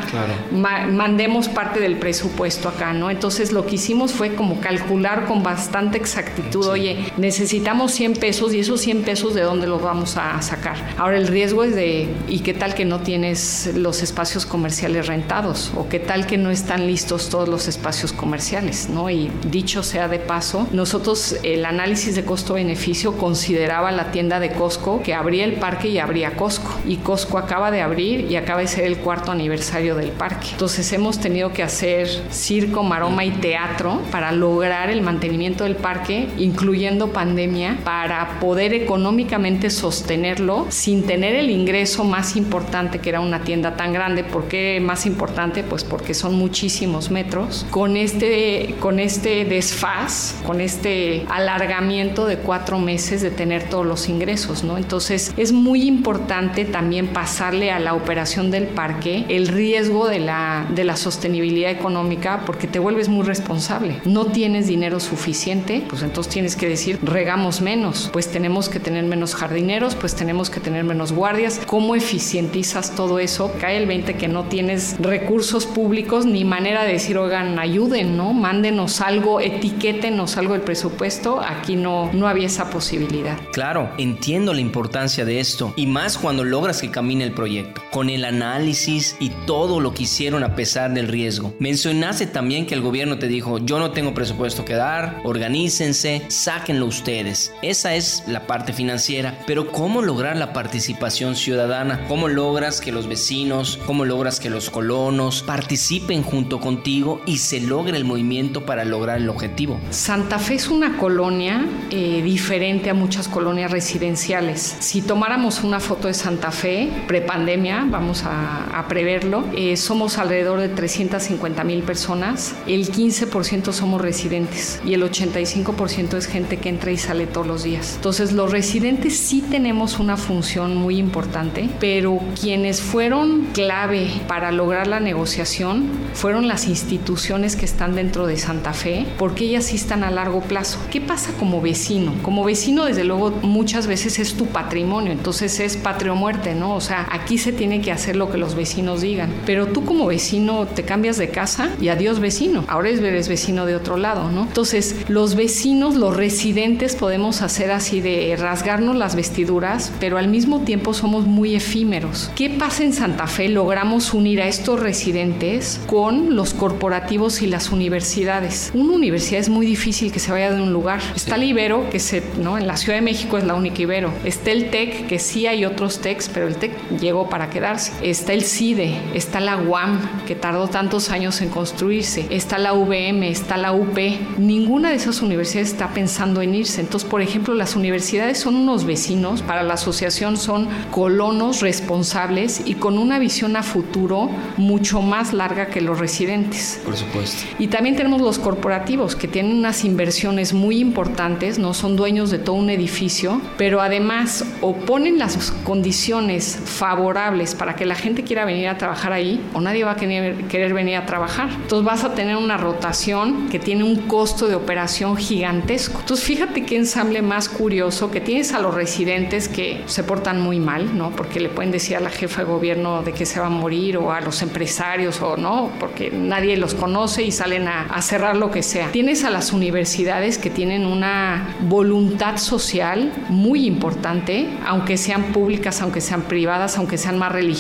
mandemos 0.52 1.48
parte 1.48 1.80
del 1.80 1.98
presupuesto 1.98 2.70
acá, 2.70 2.94
¿no? 2.94 3.10
Entonces 3.10 3.52
lo 3.52 3.66
que 3.66 3.76
hicimos 3.76 4.14
fue 4.14 4.36
como 4.36 4.60
calcular 4.60 5.26
con 5.26 5.44
bastante 5.44 5.98
exactitud, 5.98 6.68
oye, 6.68 7.12
necesitamos 7.18 7.92
100 7.94 8.14
pesos 8.14 8.54
y 8.54 8.60
esos 8.60 8.82
100 8.82 9.04
pesos 9.04 9.34
de 9.34 9.42
dónde 9.42 9.68
los 9.68 9.82
vamos 9.82 10.18
a 10.18 10.42
sacar. 10.42 10.78
Ahora 10.98 11.18
el 11.18 11.28
riesgo 11.28 11.64
es 11.64 11.76
de, 11.76 12.10
¿y 12.28 12.40
qué 12.40 12.54
tal 12.54 12.74
que 12.74 12.86
no 12.86 13.00
tienes 13.00 13.72
los 13.76 14.02
espacios 14.02 14.46
comerciales 14.46 15.08
rentados? 15.08 15.72
¿O 15.76 15.88
qué 15.88 16.00
tal 16.00 16.26
que 16.26 16.38
no 16.38 16.50
están 16.50 16.88
listos 16.88 17.30
todos 17.30 17.48
los 17.48 17.68
espacios 17.68 18.14
comerciales, 18.14 18.90
¿no? 18.90 19.10
Y 19.10 19.32
dicho 19.50 19.84
sea 19.84 20.08
de 20.08 20.20
paso, 20.20 20.68
nosotros 20.72 21.38
el 21.44 21.66
análisis 21.66 22.16
de 22.16 22.24
costo-beneficio 22.24 23.18
consideraba 23.18 23.92
la 23.92 24.12
tienda 24.12 24.40
de 24.40 24.52
Costco 24.52 25.02
que 25.04 25.14
abría 25.14 25.46
el 25.46 25.54
parque 25.54 25.90
y 25.90 26.00
abría 26.00 26.36
Costco. 26.36 26.72
Y 26.88 26.98
Costco 26.98 27.38
acaba 27.38 27.72
de 27.72 27.82
abrir 27.82 28.31
y 28.32 28.38
acaba 28.38 28.62
de 28.62 28.68
ser 28.68 28.86
el 28.86 28.96
cuarto 28.96 29.34
aniversario 29.34 29.94
del 29.94 30.12
parque. 30.12 30.48
Entonces 30.54 30.94
hemos 30.94 31.20
tenido 31.20 31.52
que 31.52 31.64
hacer 31.64 32.08
circo, 32.32 32.82
maroma 32.82 33.26
y 33.26 33.32
teatro 33.32 34.02
para 34.10 34.32
lograr 34.32 34.90
el 34.90 35.02
mantenimiento 35.02 35.66
del 35.66 35.76
parque, 35.76 36.30
incluyendo 36.38 37.12
pandemia, 37.12 37.80
para 37.84 38.40
poder 38.40 38.74
económicamente 38.74 39.70
sostenerlo 39.70 40.68
sin 40.70 41.06
tener 41.06 41.36
el 41.36 41.50
ingreso 41.50 42.06
más 42.06 42.38
importante 42.38 43.00
que 43.00 43.10
era 43.10 43.20
una 43.20 43.42
tienda 43.42 43.76
tan 43.76 43.92
grande. 43.92 44.24
¿Por 44.24 44.48
qué 44.48 44.80
más 44.82 45.06
importante? 45.06 45.62
Pues 45.64 45.84
porque 45.84 46.14
son 46.14 46.36
muchísimos 46.36 47.12
metros. 47.12 47.66
Con 47.70 47.98
este, 47.98 48.76
con 48.80 49.02
este 49.02 49.44
desfaz, 49.44 50.36
con 50.46 50.62
este 50.62 51.26
alargamiento 51.28 52.28
de 52.28 52.38
cuatro 52.38 52.80
meses 52.80 53.22
de 53.22 53.30
tener 53.30 53.68
todos 53.68 53.86
los 53.86 54.08
ingresos, 54.08 54.64
¿no? 54.64 54.78
Entonces 54.78 55.34
es 55.36 55.52
muy 55.52 55.86
importante 55.86 56.64
también 56.64 57.08
pasarle 57.08 57.72
a 57.72 57.80
la 57.80 57.94
operación 57.94 58.21
del 58.22 58.68
parque 58.68 59.26
el 59.30 59.48
riesgo 59.48 60.08
de 60.08 60.20
la, 60.20 60.68
de 60.70 60.84
la 60.84 60.96
sostenibilidad 60.96 61.72
económica 61.72 62.44
porque 62.46 62.68
te 62.68 62.78
vuelves 62.78 63.10
muy 63.10 63.26
responsable. 63.26 64.00
No 64.06 64.28
tienes 64.28 64.68
dinero 64.68 65.00
suficiente, 65.00 65.84
pues 65.90 66.04
entonces 66.04 66.32
tienes 66.32 66.56
que 66.56 66.70
decir, 66.70 67.00
regamos 67.02 67.62
menos, 67.62 68.12
pues 68.14 68.32
tenemos 68.32 68.70
que 68.70 68.80
tener 68.80 69.06
menos 69.06 69.34
jardineros, 69.34 69.96
pues 69.96 70.16
tenemos 70.16 70.52
que 70.52 70.60
tener 70.60 70.84
menos 70.84 71.14
guardias. 71.14 71.62
¿Cómo 71.66 71.96
eficientizas 71.96 72.96
todo 72.96 73.18
eso? 73.18 73.52
Cae 73.60 73.78
el 73.78 73.88
20 73.88 74.14
que 74.14 74.28
no 74.28 74.44
tienes 74.44 74.98
recursos 75.00 75.66
públicos 75.66 76.28
ni 76.28 76.46
manera 76.46 76.84
de 76.84 76.94
decir, 76.94 77.18
oigan, 77.18 77.58
ayuden, 77.58 78.18
¿no? 78.18 78.34
Mándenos 78.34 79.02
algo, 79.02 79.40
etiquétenos 79.42 80.38
algo 80.38 80.54
del 80.54 80.62
presupuesto. 80.62 81.42
Aquí 81.42 81.76
no, 81.76 82.12
no 82.14 82.28
había 82.28 82.46
esa 82.46 82.70
posibilidad. 82.70 83.38
Claro, 83.52 83.90
entiendo 83.98 84.54
la 84.54 84.62
importancia 84.62 85.26
de 85.26 85.40
esto 85.40 85.74
y 85.76 85.88
más 85.88 86.20
cuando 86.20 86.44
logras 86.44 86.82
que 86.82 86.92
camine 86.92 87.24
el 87.24 87.32
proyecto, 87.32 87.82
con 87.90 88.11
el 88.12 88.26
análisis 88.26 89.16
y 89.20 89.30
todo 89.46 89.80
lo 89.80 89.94
que 89.94 90.04
hicieron 90.04 90.44
a 90.44 90.56
pesar 90.56 90.94
del 90.94 91.08
riesgo. 91.08 91.54
Mencionaste 91.60 92.28
también 92.28 92.66
que 92.66 92.74
el 92.74 92.82
gobierno 92.82 93.20
te 93.20 93.28
dijo, 93.28 93.58
yo 93.60 93.80
no 93.80 93.92
tengo 93.92 94.14
presupuesto 94.14 94.66
que 94.66 94.76
dar, 94.76 95.22
organícense, 95.24 96.24
sáquenlo 96.28 96.86
ustedes. 96.86 97.54
Esa 97.62 97.96
es 97.96 98.24
la 98.28 98.48
parte 98.48 98.74
financiera, 98.74 99.40
pero 99.48 99.72
¿cómo 99.72 100.02
lograr 100.02 100.38
la 100.38 100.54
participación 100.54 101.36
ciudadana? 101.36 102.06
¿Cómo 102.08 102.28
logras 102.28 102.82
que 102.82 102.92
los 102.92 103.08
vecinos, 103.08 103.80
cómo 103.86 104.06
logras 104.06 104.40
que 104.40 104.50
los 104.50 104.70
colonos 104.70 105.44
participen 105.44 106.24
junto 106.24 106.60
contigo 106.60 107.22
y 107.26 107.38
se 107.38 107.62
logre 107.62 107.98
el 107.98 108.06
movimiento 108.06 108.66
para 108.66 108.86
lograr 108.86 109.18
el 109.18 109.30
objetivo? 109.30 109.80
Santa 109.90 110.40
Fe 110.40 110.56
es 110.56 110.70
una 110.70 110.98
colonia 110.98 111.66
eh, 111.90 112.22
diferente 112.24 112.90
a 112.90 112.94
muchas 112.94 113.28
colonias 113.28 113.72
residenciales. 113.72 114.76
Si 114.80 115.02
tomáramos 115.02 115.64
una 115.64 115.80
foto 115.80 116.08
de 116.08 116.14
Santa 116.14 116.52
Fe, 116.52 116.90
prepandemia, 117.08 117.88
vamos 118.02 118.24
a, 118.26 118.84
preverlo, 118.90 119.46
eh, 119.56 119.78
somos 119.78 120.18
alrededor 120.18 120.60
de 120.60 120.68
350 120.68 121.64
mil 121.64 121.84
personas, 121.84 122.56
el 122.66 122.92
15% 122.92 123.72
somos 123.72 124.02
residentes 124.02 124.82
y 124.84 124.96
el 124.96 125.04
85% 125.04 126.18
es 126.18 126.26
gente 126.26 126.58
que 126.58 126.70
entra 126.70 126.92
y 126.92 126.98
sale 126.98 127.28
todos 127.28 127.46
los 127.46 127.64
días. 127.64 127.94
Entonces 127.98 128.32
los 128.32 128.52
residentes 128.52 129.18
sí 129.18 129.44
tenemos 129.50 130.00
una 130.00 130.18
función 130.18 130.76
muy 130.76 130.98
importante, 130.98 131.70
pero 131.80 132.20
quienes 132.40 132.82
fueron 132.82 133.46
clave 133.54 134.10
para 134.28 134.52
lograr 134.52 134.88
la 134.88 135.00
negociación 135.00 135.88
fueron 136.16 136.48
las 136.48 136.68
instituciones 136.68 137.56
que 137.56 137.66
están 137.66 137.94
dentro 137.94 138.26
de 138.26 138.38
Santa 138.38 138.74
Fe, 138.74 139.06
porque 139.20 139.46
ellas 139.46 139.66
sí 139.66 139.76
están 139.76 140.04
a 140.04 140.10
largo 140.10 140.42
plazo. 140.42 140.80
¿Qué 140.90 141.02
pasa 141.02 141.34
como 141.40 141.62
vecino? 141.62 142.14
Como 142.24 142.44
vecino, 142.44 142.86
desde 142.86 143.04
luego, 143.04 143.30
muchas 143.44 143.86
veces 143.86 144.18
es 144.18 144.34
tu 144.34 144.48
patrimonio, 144.48 145.12
entonces 145.12 145.60
es 145.60 145.78
patria 145.78 146.14
o 146.14 146.16
muerte, 146.16 146.56
¿no? 146.56 146.76
O 146.76 146.82
sea, 146.82 147.08
aquí 147.12 147.38
se 147.38 147.54
tiene 147.54 147.80
que 147.82 147.91
que 147.92 147.96
hacer 147.96 148.16
lo 148.16 148.32
que 148.32 148.38
los 148.38 148.56
vecinos 148.56 149.02
digan. 149.02 149.34
Pero 149.46 149.68
tú 149.68 149.84
como 149.84 150.06
vecino 150.06 150.66
te 150.66 150.84
cambias 150.84 151.18
de 151.18 151.30
casa 151.30 151.72
y 151.82 151.90
adiós 151.90 152.20
vecino. 152.20 152.64
Ahora 152.70 152.90
eres 152.90 153.28
vecino 153.28 153.66
de 153.66 153.76
otro 153.76 153.98
lado, 153.98 154.32
¿no? 154.32 154.44
Entonces, 154.44 154.96
los 155.10 155.36
vecinos, 155.36 155.96
los 155.96 156.16
residentes 156.16 156.96
podemos 156.96 157.42
hacer 157.42 157.72
así 157.72 158.00
de 158.00 158.34
rasgarnos 158.38 158.96
las 158.96 159.16
vestiduras, 159.16 159.92
pero 160.00 160.18
al 160.18 160.30
mismo 160.30 160.62
tiempo 160.62 160.94
somos 160.94 161.26
muy 161.26 161.56
efímeros. 161.56 162.32
¿Qué 162.36 162.50
pasa 162.50 162.84
en 162.84 162.94
Santa 162.94 163.28
Fe? 163.28 163.50
Logramos 163.50 164.14
unir 164.14 164.42
a 164.42 164.48
estos 164.48 164.80
residentes 164.80 165.82
con 165.88 166.36
los 166.36 166.54
corporativos 166.54 167.42
y 167.42 167.48
las 167.48 167.72
universidades. 167.72 168.72
Una 168.74 168.94
universidad 168.94 169.42
es 169.42 169.50
muy 169.50 169.66
difícil 169.66 170.12
que 170.12 170.20
se 170.20 170.32
vaya 170.32 170.54
de 170.54 170.62
un 170.62 170.72
lugar. 170.72 171.02
Está 171.16 171.36
el 171.36 171.44
Ibero, 171.44 171.90
que 171.90 172.00
se, 172.00 172.24
¿no? 172.40 172.58
en 172.58 172.68
la 172.68 172.78
Ciudad 172.78 172.98
de 172.98 173.02
México 173.02 173.38
es 173.38 173.44
la 173.44 173.56
única 173.56 173.82
Ibero. 173.82 174.14
Está 174.24 174.52
el 174.52 174.70
TEC, 174.70 175.08
que 175.08 175.20
sí 175.20 175.48
hay 175.48 175.66
otros 175.66 176.00
TECs, 176.00 176.30
pero 176.30 176.48
el 176.48 176.56
TEC 176.56 176.72
llegó 177.00 177.30
para 177.30 177.50
quedarse. 177.50 177.81
Está 178.02 178.34
el 178.34 178.44
CIDE, 178.44 179.00
está 179.14 179.40
la 179.40 179.58
UAM, 179.58 180.26
que 180.26 180.36
tardó 180.36 180.68
tantos 180.68 181.10
años 181.10 181.42
en 181.42 181.50
construirse. 181.50 182.28
Está 182.30 182.58
la 182.58 182.74
VM, 182.74 183.30
está 183.30 183.58
la 183.58 183.74
UP. 183.74 183.98
Ninguna 184.38 184.90
de 184.90 184.96
esas 184.96 185.22
universidades 185.22 185.72
está 185.72 185.90
pensando 185.90 186.42
en 186.42 186.56
irse. 186.56 186.82
Entonces, 186.82 187.10
por 187.10 187.22
ejemplo, 187.22 187.54
las 187.54 187.76
universidades 187.76 188.40
son 188.40 188.56
unos 188.56 188.86
vecinos, 188.86 189.42
para 189.42 189.64
la 189.64 189.76
asociación 189.76 190.38
son 190.38 190.68
colonos 190.92 191.62
responsables 191.62 192.62
y 192.66 192.76
con 192.76 192.98
una 192.98 193.20
visión 193.20 193.56
a 193.56 193.64
futuro 193.64 194.30
mucho 194.58 195.02
más 195.02 195.34
larga 195.34 195.68
que 195.68 195.82
los 195.82 196.00
residentes. 196.00 196.82
Por 196.86 196.96
supuesto. 196.96 197.44
Y 197.60 197.68
también 197.68 197.96
tenemos 197.96 198.22
los 198.22 198.40
corporativos 198.40 199.16
que 199.16 199.28
tienen 199.28 199.58
unas 199.58 199.84
inversiones 199.86 200.54
muy 200.54 200.80
importantes, 200.80 201.60
no 201.60 201.74
son 201.74 201.96
dueños 201.96 202.32
de 202.32 202.40
todo 202.40 202.56
un 202.56 202.70
edificio, 202.70 203.42
pero 203.58 203.82
además 203.82 204.46
o 204.62 204.76
ponen 204.76 205.18
las 205.18 205.52
condiciones 205.64 206.60
favorables 206.64 207.56
para 207.56 207.71
que 207.76 207.86
la 207.86 207.96
gente 207.96 208.24
quiera 208.24 208.46
venir 208.46 208.68
a 208.68 208.78
trabajar 208.78 209.14
ahí 209.14 209.42
o 209.54 209.62
nadie 209.62 209.84
va 209.84 209.92
a 209.92 209.96
querer 209.96 210.74
venir 210.74 210.96
a 210.98 211.06
trabajar. 211.06 211.50
Entonces 211.50 211.86
vas 211.86 212.04
a 212.04 212.14
tener 212.14 212.36
una 212.36 212.58
rotación 212.58 213.50
que 213.50 213.60
tiene 213.60 213.84
un 213.84 213.96
costo 214.08 214.48
de 214.48 214.56
operación 214.56 215.18
gigantesco. 215.18 216.00
Entonces 216.00 216.26
fíjate 216.26 216.64
qué 216.66 216.78
ensamble 216.78 217.22
más 217.22 217.50
curioso 217.50 218.12
que 218.12 218.22
tienes 218.22 218.54
a 218.54 218.60
los 218.60 218.74
residentes 218.74 219.48
que 219.48 219.84
se 219.86 220.04
portan 220.04 220.42
muy 220.42 220.60
mal, 220.60 220.98
¿no? 220.98 221.12
Porque 221.12 221.40
le 221.40 221.50
pueden 221.50 221.72
decir 221.72 221.98
a 221.98 222.00
la 222.00 222.10
jefa 222.10 222.42
de 222.42 222.48
gobierno 222.48 223.04
de 223.04 223.14
que 223.14 223.26
se 223.26 223.40
va 223.40 223.48
a 223.48 223.50
morir 223.50 223.98
o 223.98 224.12
a 224.12 224.22
los 224.22 224.42
empresarios 224.42 225.22
o 225.22 225.38
no, 225.38 225.72
porque 225.80 226.12
nadie 226.12 226.58
los 226.58 226.74
conoce 226.74 227.24
y 227.24 227.32
salen 227.32 227.68
a, 227.68 227.84
a 227.84 228.02
cerrar 228.02 228.38
lo 228.38 228.52
que 228.52 228.64
sea. 228.64 228.92
Tienes 228.92 229.24
a 229.24 229.30
las 229.30 229.54
universidades 229.54 230.38
que 230.38 230.50
tienen 230.50 230.86
una 230.86 231.56
voluntad 231.62 232.38
social 232.38 233.12
muy 233.30 233.66
importante, 233.66 234.48
aunque 234.66 234.98
sean 234.98 235.24
públicas, 235.34 235.82
aunque 235.82 236.02
sean 236.02 236.24
privadas, 236.24 236.78
aunque 236.78 236.98
sean 236.98 237.18
más 237.18 237.32
religiosas, 237.32 237.51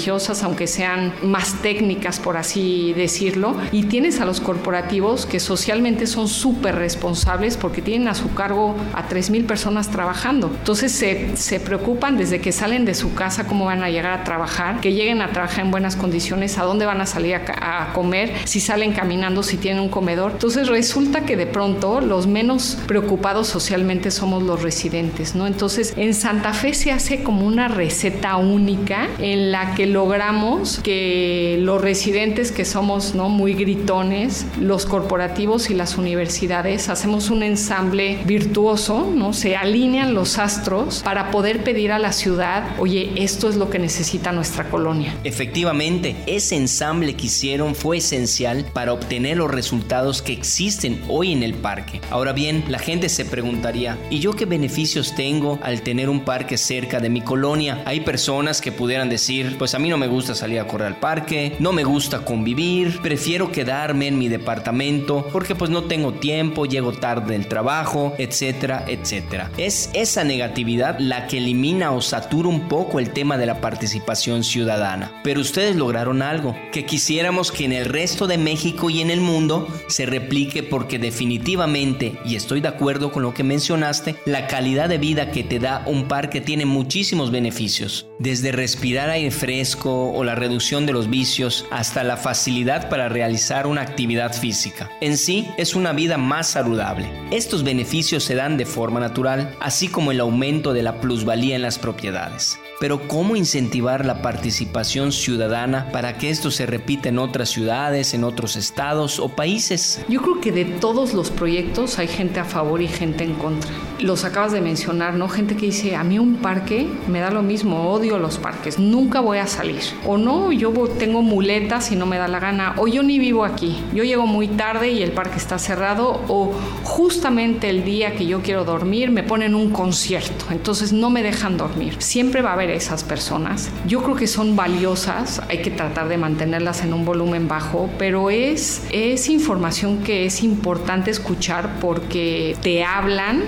aunque 0.43 0.67
sean 0.67 1.13
más 1.23 1.62
técnicas, 1.62 2.19
por 2.19 2.38
así 2.38 2.93
decirlo. 2.93 3.56
Y 3.71 3.84
tienes 3.84 4.21
a 4.21 4.25
los 4.25 4.39
corporativos 4.39 5.25
que 5.25 5.39
socialmente 5.39 6.08
son 6.08 6.27
súper 6.27 6.75
responsables 6.75 7.58
porque 7.58 7.82
tienen 7.82 8.08
a 8.08 8.15
su 8.15 8.34
cargo 8.34 8.75
a 8.93 9.08
3.000 9.08 9.45
personas 9.45 9.89
trabajando. 9.89 10.47
Entonces 10.47 10.91
se, 10.91 11.36
se 11.36 11.60
preocupan 11.60 12.17
desde 12.17 12.39
que 12.39 12.51
salen 12.51 12.86
de 12.86 12.93
su 12.93 13.13
casa 13.13 13.47
cómo 13.47 13.65
van 13.65 13.84
a 13.84 13.89
llegar 13.89 14.19
a 14.19 14.23
trabajar, 14.23 14.80
que 14.80 14.93
lleguen 14.93 15.21
a 15.21 15.32
trabajar 15.32 15.65
en 15.65 15.71
buenas 15.71 15.95
condiciones, 15.95 16.58
a 16.58 16.63
dónde 16.63 16.86
van 16.86 17.01
a 17.01 17.06
salir 17.06 17.36
a, 17.36 17.89
a 17.89 17.93
comer, 17.93 18.34
si 18.45 18.60
salen 18.60 18.93
caminando, 18.93 19.43
si 19.43 19.58
tienen 19.58 19.82
un 19.82 19.89
comedor. 19.89 20.32
Entonces 20.34 20.67
resulta 20.67 21.25
que 21.25 21.36
de 21.36 21.47
pronto 21.47 22.01
los 22.01 22.27
menos 22.27 22.77
preocupados 22.88 23.47
socialmente 23.47 24.12
somos 24.12 24.43
los 24.43 24.62
residentes, 24.62 25.36
¿no? 25.36 25.47
Entonces 25.47 25.93
en 25.97 26.13
Santa 26.13 26.54
Fe 26.54 26.73
se 26.73 26.91
hace 26.91 27.23
como 27.23 27.45
una 27.45 27.67
receta 27.67 28.38
única 28.38 29.08
en 29.19 29.51
la 29.51 29.75
que 29.75 29.81
logramos 29.86 30.80
que 30.84 31.58
los 31.60 31.82
residentes 31.82 32.52
que 32.52 32.65
somos, 32.65 33.15
¿no? 33.15 33.30
Muy 33.30 33.54
gritones, 33.54 34.46
los 34.60 34.86
corporativos 34.86 35.70
y 35.70 35.74
las 35.74 35.98
universidades 35.98 36.89
hacemos 36.89 37.30
un 37.30 37.44
ensamble 37.44 38.20
virtuoso, 38.26 39.12
¿no? 39.13 39.34
Se 39.34 39.56
alinean 39.56 40.13
los 40.13 40.38
astros 40.38 41.02
para 41.04 41.32
poder 41.32 41.63
pedir 41.63 41.91
a 41.91 42.00
la 42.00 42.12
ciudad, 42.12 42.63
oye, 42.80 43.12
esto 43.15 43.50
es 43.50 43.56
lo 43.56 43.70
que 43.70 43.80
necesita 43.80 44.32
nuestra 44.32 44.70
colonia. 44.70 45.15
Efectivamente, 45.24 46.15
ese 46.26 46.56
ensamble 46.56 47.15
que 47.15 47.28
hicieron 47.28 47.76
fue 47.76 47.98
esencial 47.98 48.65
para 48.74 48.94
obtener 48.94 49.38
los 49.38 49.52
resultados 49.52 50.22
que 50.22 50.34
existen 50.34 51.02
hoy 51.08 51.32
en 51.32 51.44
el 51.44 51.54
parque. 51.54 52.02
Ahora 52.10 52.34
bien, 52.34 52.63
la 52.67 52.80
gente 52.80 53.10
se 53.10 53.26
preguntaría, 53.26 53.98
¿y 54.10 54.20
yo 54.20 54.34
qué 54.34 54.46
beneficios 54.46 55.15
tengo 55.15 55.60
al 55.63 55.82
tener 55.82 56.10
un 56.10 56.22
parque 56.22 56.58
cerca 56.58 57.00
de 57.00 57.10
mi 57.10 57.22
colonia? 57.22 57.82
Hay 57.86 58.02
personas 58.02 58.62
que 58.62 58.72
pudieran 58.72 59.10
decir, 59.10 59.56
pues 59.58 59.71
a 59.74 59.80
mí 59.80 59.90
no 59.90 59.98
me 59.98 60.08
gusta 60.08 60.36
salir 60.36 60.60
a 60.60 60.68
correr 60.68 60.88
al 60.88 61.00
parque, 61.00 61.56
no 61.60 61.72
me 61.72 61.84
gusta 61.84 62.26
convivir, 62.26 63.00
prefiero 63.02 63.52
quedarme 63.52 64.08
en 64.08 64.18
mi 64.18 64.28
departamento 64.28 65.28
porque 65.32 65.56
pues 65.56 65.70
no 65.70 65.84
tengo 65.84 66.14
tiempo, 66.14 66.66
llego 66.66 66.92
tarde 66.92 67.34
del 67.34 67.48
trabajo, 67.48 68.14
etcétera, 68.18 68.84
etcétera. 68.88 69.52
Es 69.58 69.90
esa 69.94 70.24
negatividad 70.24 71.00
la 71.00 71.28
que 71.28 71.38
elimina 71.38 71.92
o 71.92 72.02
satura 72.02 72.50
un 72.50 72.68
poco 72.68 73.00
el 73.00 73.12
tema 73.12 73.38
de 73.38 73.46
la 73.46 73.62
participación 73.62 74.44
ciudadana. 74.44 75.22
Pero 75.24 75.42
ustedes 75.42 75.76
lograron 75.76 76.22
algo, 76.22 76.56
que 76.72 76.86
quisiéramos 76.86 77.52
que 77.52 77.66
en 77.66 77.74
el 77.74 77.86
resto 77.86 78.28
de 78.28 78.38
México 78.38 78.90
y 78.90 79.02
en 79.02 79.12
el 79.12 79.22
mundo 79.22 79.68
se 79.88 80.06
replique 80.06 80.64
porque 80.64 81.00
definitivamente, 81.00 82.14
y 82.26 82.36
estoy 82.36 82.62
de 82.62 82.68
acuerdo 82.68 83.12
con 83.12 83.24
lo 83.24 83.34
que 83.34 83.44
mencionaste, 83.44 84.16
la 84.26 84.48
calidad 84.48 84.90
de 84.90 84.98
vida 84.98 85.32
que 85.32 85.44
te 85.44 85.60
da 85.60 85.84
un 85.86 86.08
parque 86.08 86.42
tiene 86.42 86.66
muchísimos 86.66 87.32
beneficios, 87.32 88.08
desde 88.20 88.52
respirar 88.52 89.10
aire 89.10 89.32
fresco 89.32 89.61
o 89.86 90.24
la 90.24 90.34
reducción 90.34 90.86
de 90.86 90.93
los 90.93 91.10
vicios 91.10 91.65
hasta 91.69 92.04
la 92.04 92.17
facilidad 92.17 92.89
para 92.89 93.10
realizar 93.10 93.67
una 93.67 93.82
actividad 93.82 94.34
física. 94.34 94.89
En 95.02 95.17
sí, 95.17 95.47
es 95.58 95.76
una 95.76 95.93
vida 95.93 96.17
más 96.17 96.47
saludable. 96.47 97.10
Estos 97.32 97.63
beneficios 97.63 98.24
se 98.24 98.36
dan 98.36 98.58
de 98.58 98.65
forma 98.65 99.00
natural, 99.00 99.56
así 99.60 99.88
como 99.88 100.12
el 100.12 100.19
aumento 100.19 100.74
de 100.74 100.84
la 100.84 101.00
plusvalía 101.00 101.56
en 101.56 101.62
las 101.62 101.78
propiedades. 101.78 102.60
Pero 102.80 103.08
¿cómo 103.08 103.36
incentivar 103.36 104.06
la 104.08 104.24
participación 104.24 105.12
ciudadana 105.12 105.91
para 105.91 106.17
que 106.17 106.32
esto 106.32 106.50
se 106.50 106.65
repita 106.65 107.10
en 107.10 107.19
otras 107.19 107.50
ciudades, 107.50 108.15
en 108.15 108.24
otros 108.24 108.56
estados 108.56 109.19
o 109.19 109.30
países? 109.30 110.04
Yo 110.10 110.24
creo 110.24 110.41
que 110.41 110.52
de 110.52 110.65
todos 110.65 111.13
los 111.13 111.30
proyectos 111.30 112.00
hay 112.00 112.08
gente 112.08 112.39
a 112.39 112.43
favor 112.43 112.82
y 112.82 112.88
gente 112.88 113.24
en 113.24 113.36
contra. 113.36 113.69
Los 114.00 114.26
acabas 114.26 114.52
de 114.52 114.62
mencionar, 114.62 115.13
¿no? 115.13 115.30
Gente 115.30 115.56
que 115.56 115.67
dice, 115.67 115.95
a 115.95 116.04
mí 116.04 116.17
un 116.17 116.38
parque 116.38 116.88
me 117.08 117.19
da 117.19 117.30
lo 117.30 117.43
mismo, 117.43 117.91
odio 117.91 118.17
los 118.17 118.39
parques, 118.39 118.80
nunca 118.80 119.19
voy 119.19 119.38
a 119.38 119.45
salir. 119.52 119.82
O 120.06 120.18
no, 120.18 120.52
yo 120.52 120.72
tengo 120.98 121.22
muletas 121.22 121.92
y 121.92 121.96
no 121.96 122.06
me 122.06 122.18
da 122.18 122.28
la 122.28 122.40
gana. 122.40 122.76
O 122.78 122.88
yo 122.88 123.04
ni 123.04 123.20
vivo 123.20 123.46
aquí, 123.46 123.78
yo 123.94 124.04
llego 124.04 124.26
muy 124.26 124.48
tarde 124.48 124.92
y 124.92 125.02
el 125.04 125.12
parque 125.12 125.38
está 125.38 125.60
cerrado. 125.60 126.22
O 126.28 126.54
justamente 126.84 127.70
el 127.70 127.84
día 127.84 128.16
que 128.16 128.26
yo 128.26 128.42
quiero 128.42 128.64
dormir 128.64 129.12
me 129.12 129.24
ponen 129.24 129.56
un 129.56 129.70
concierto, 129.70 130.46
entonces 130.52 130.94
no 130.94 131.10
me 131.10 131.24
dejan 131.24 131.58
dormir. 131.58 131.96
Siempre 132.00 132.42
va 132.42 132.52
a 132.52 132.54
haber 132.54 132.72
esas 132.72 133.04
personas. 133.04 133.70
Yo 133.88 134.02
creo 134.04 134.16
que 134.16 134.28
son 134.28 134.56
valiosas, 134.56 135.42
hay 135.50 135.62
que 135.62 135.72
tratar 135.72 136.08
de 136.08 136.18
mantenerlas 136.18 136.84
en 136.84 136.94
un 136.94 137.06
volumen 137.06 137.48
bajo, 137.48 137.90
pero 137.98 138.30
es, 138.30 138.84
es 138.92 139.30
información 139.30 140.04
que 140.04 140.26
es 140.26 140.44
importante 140.44 141.12
escuchar 141.12 141.80
porque 141.80 142.56
te 142.62 142.84
hablan 142.84 143.44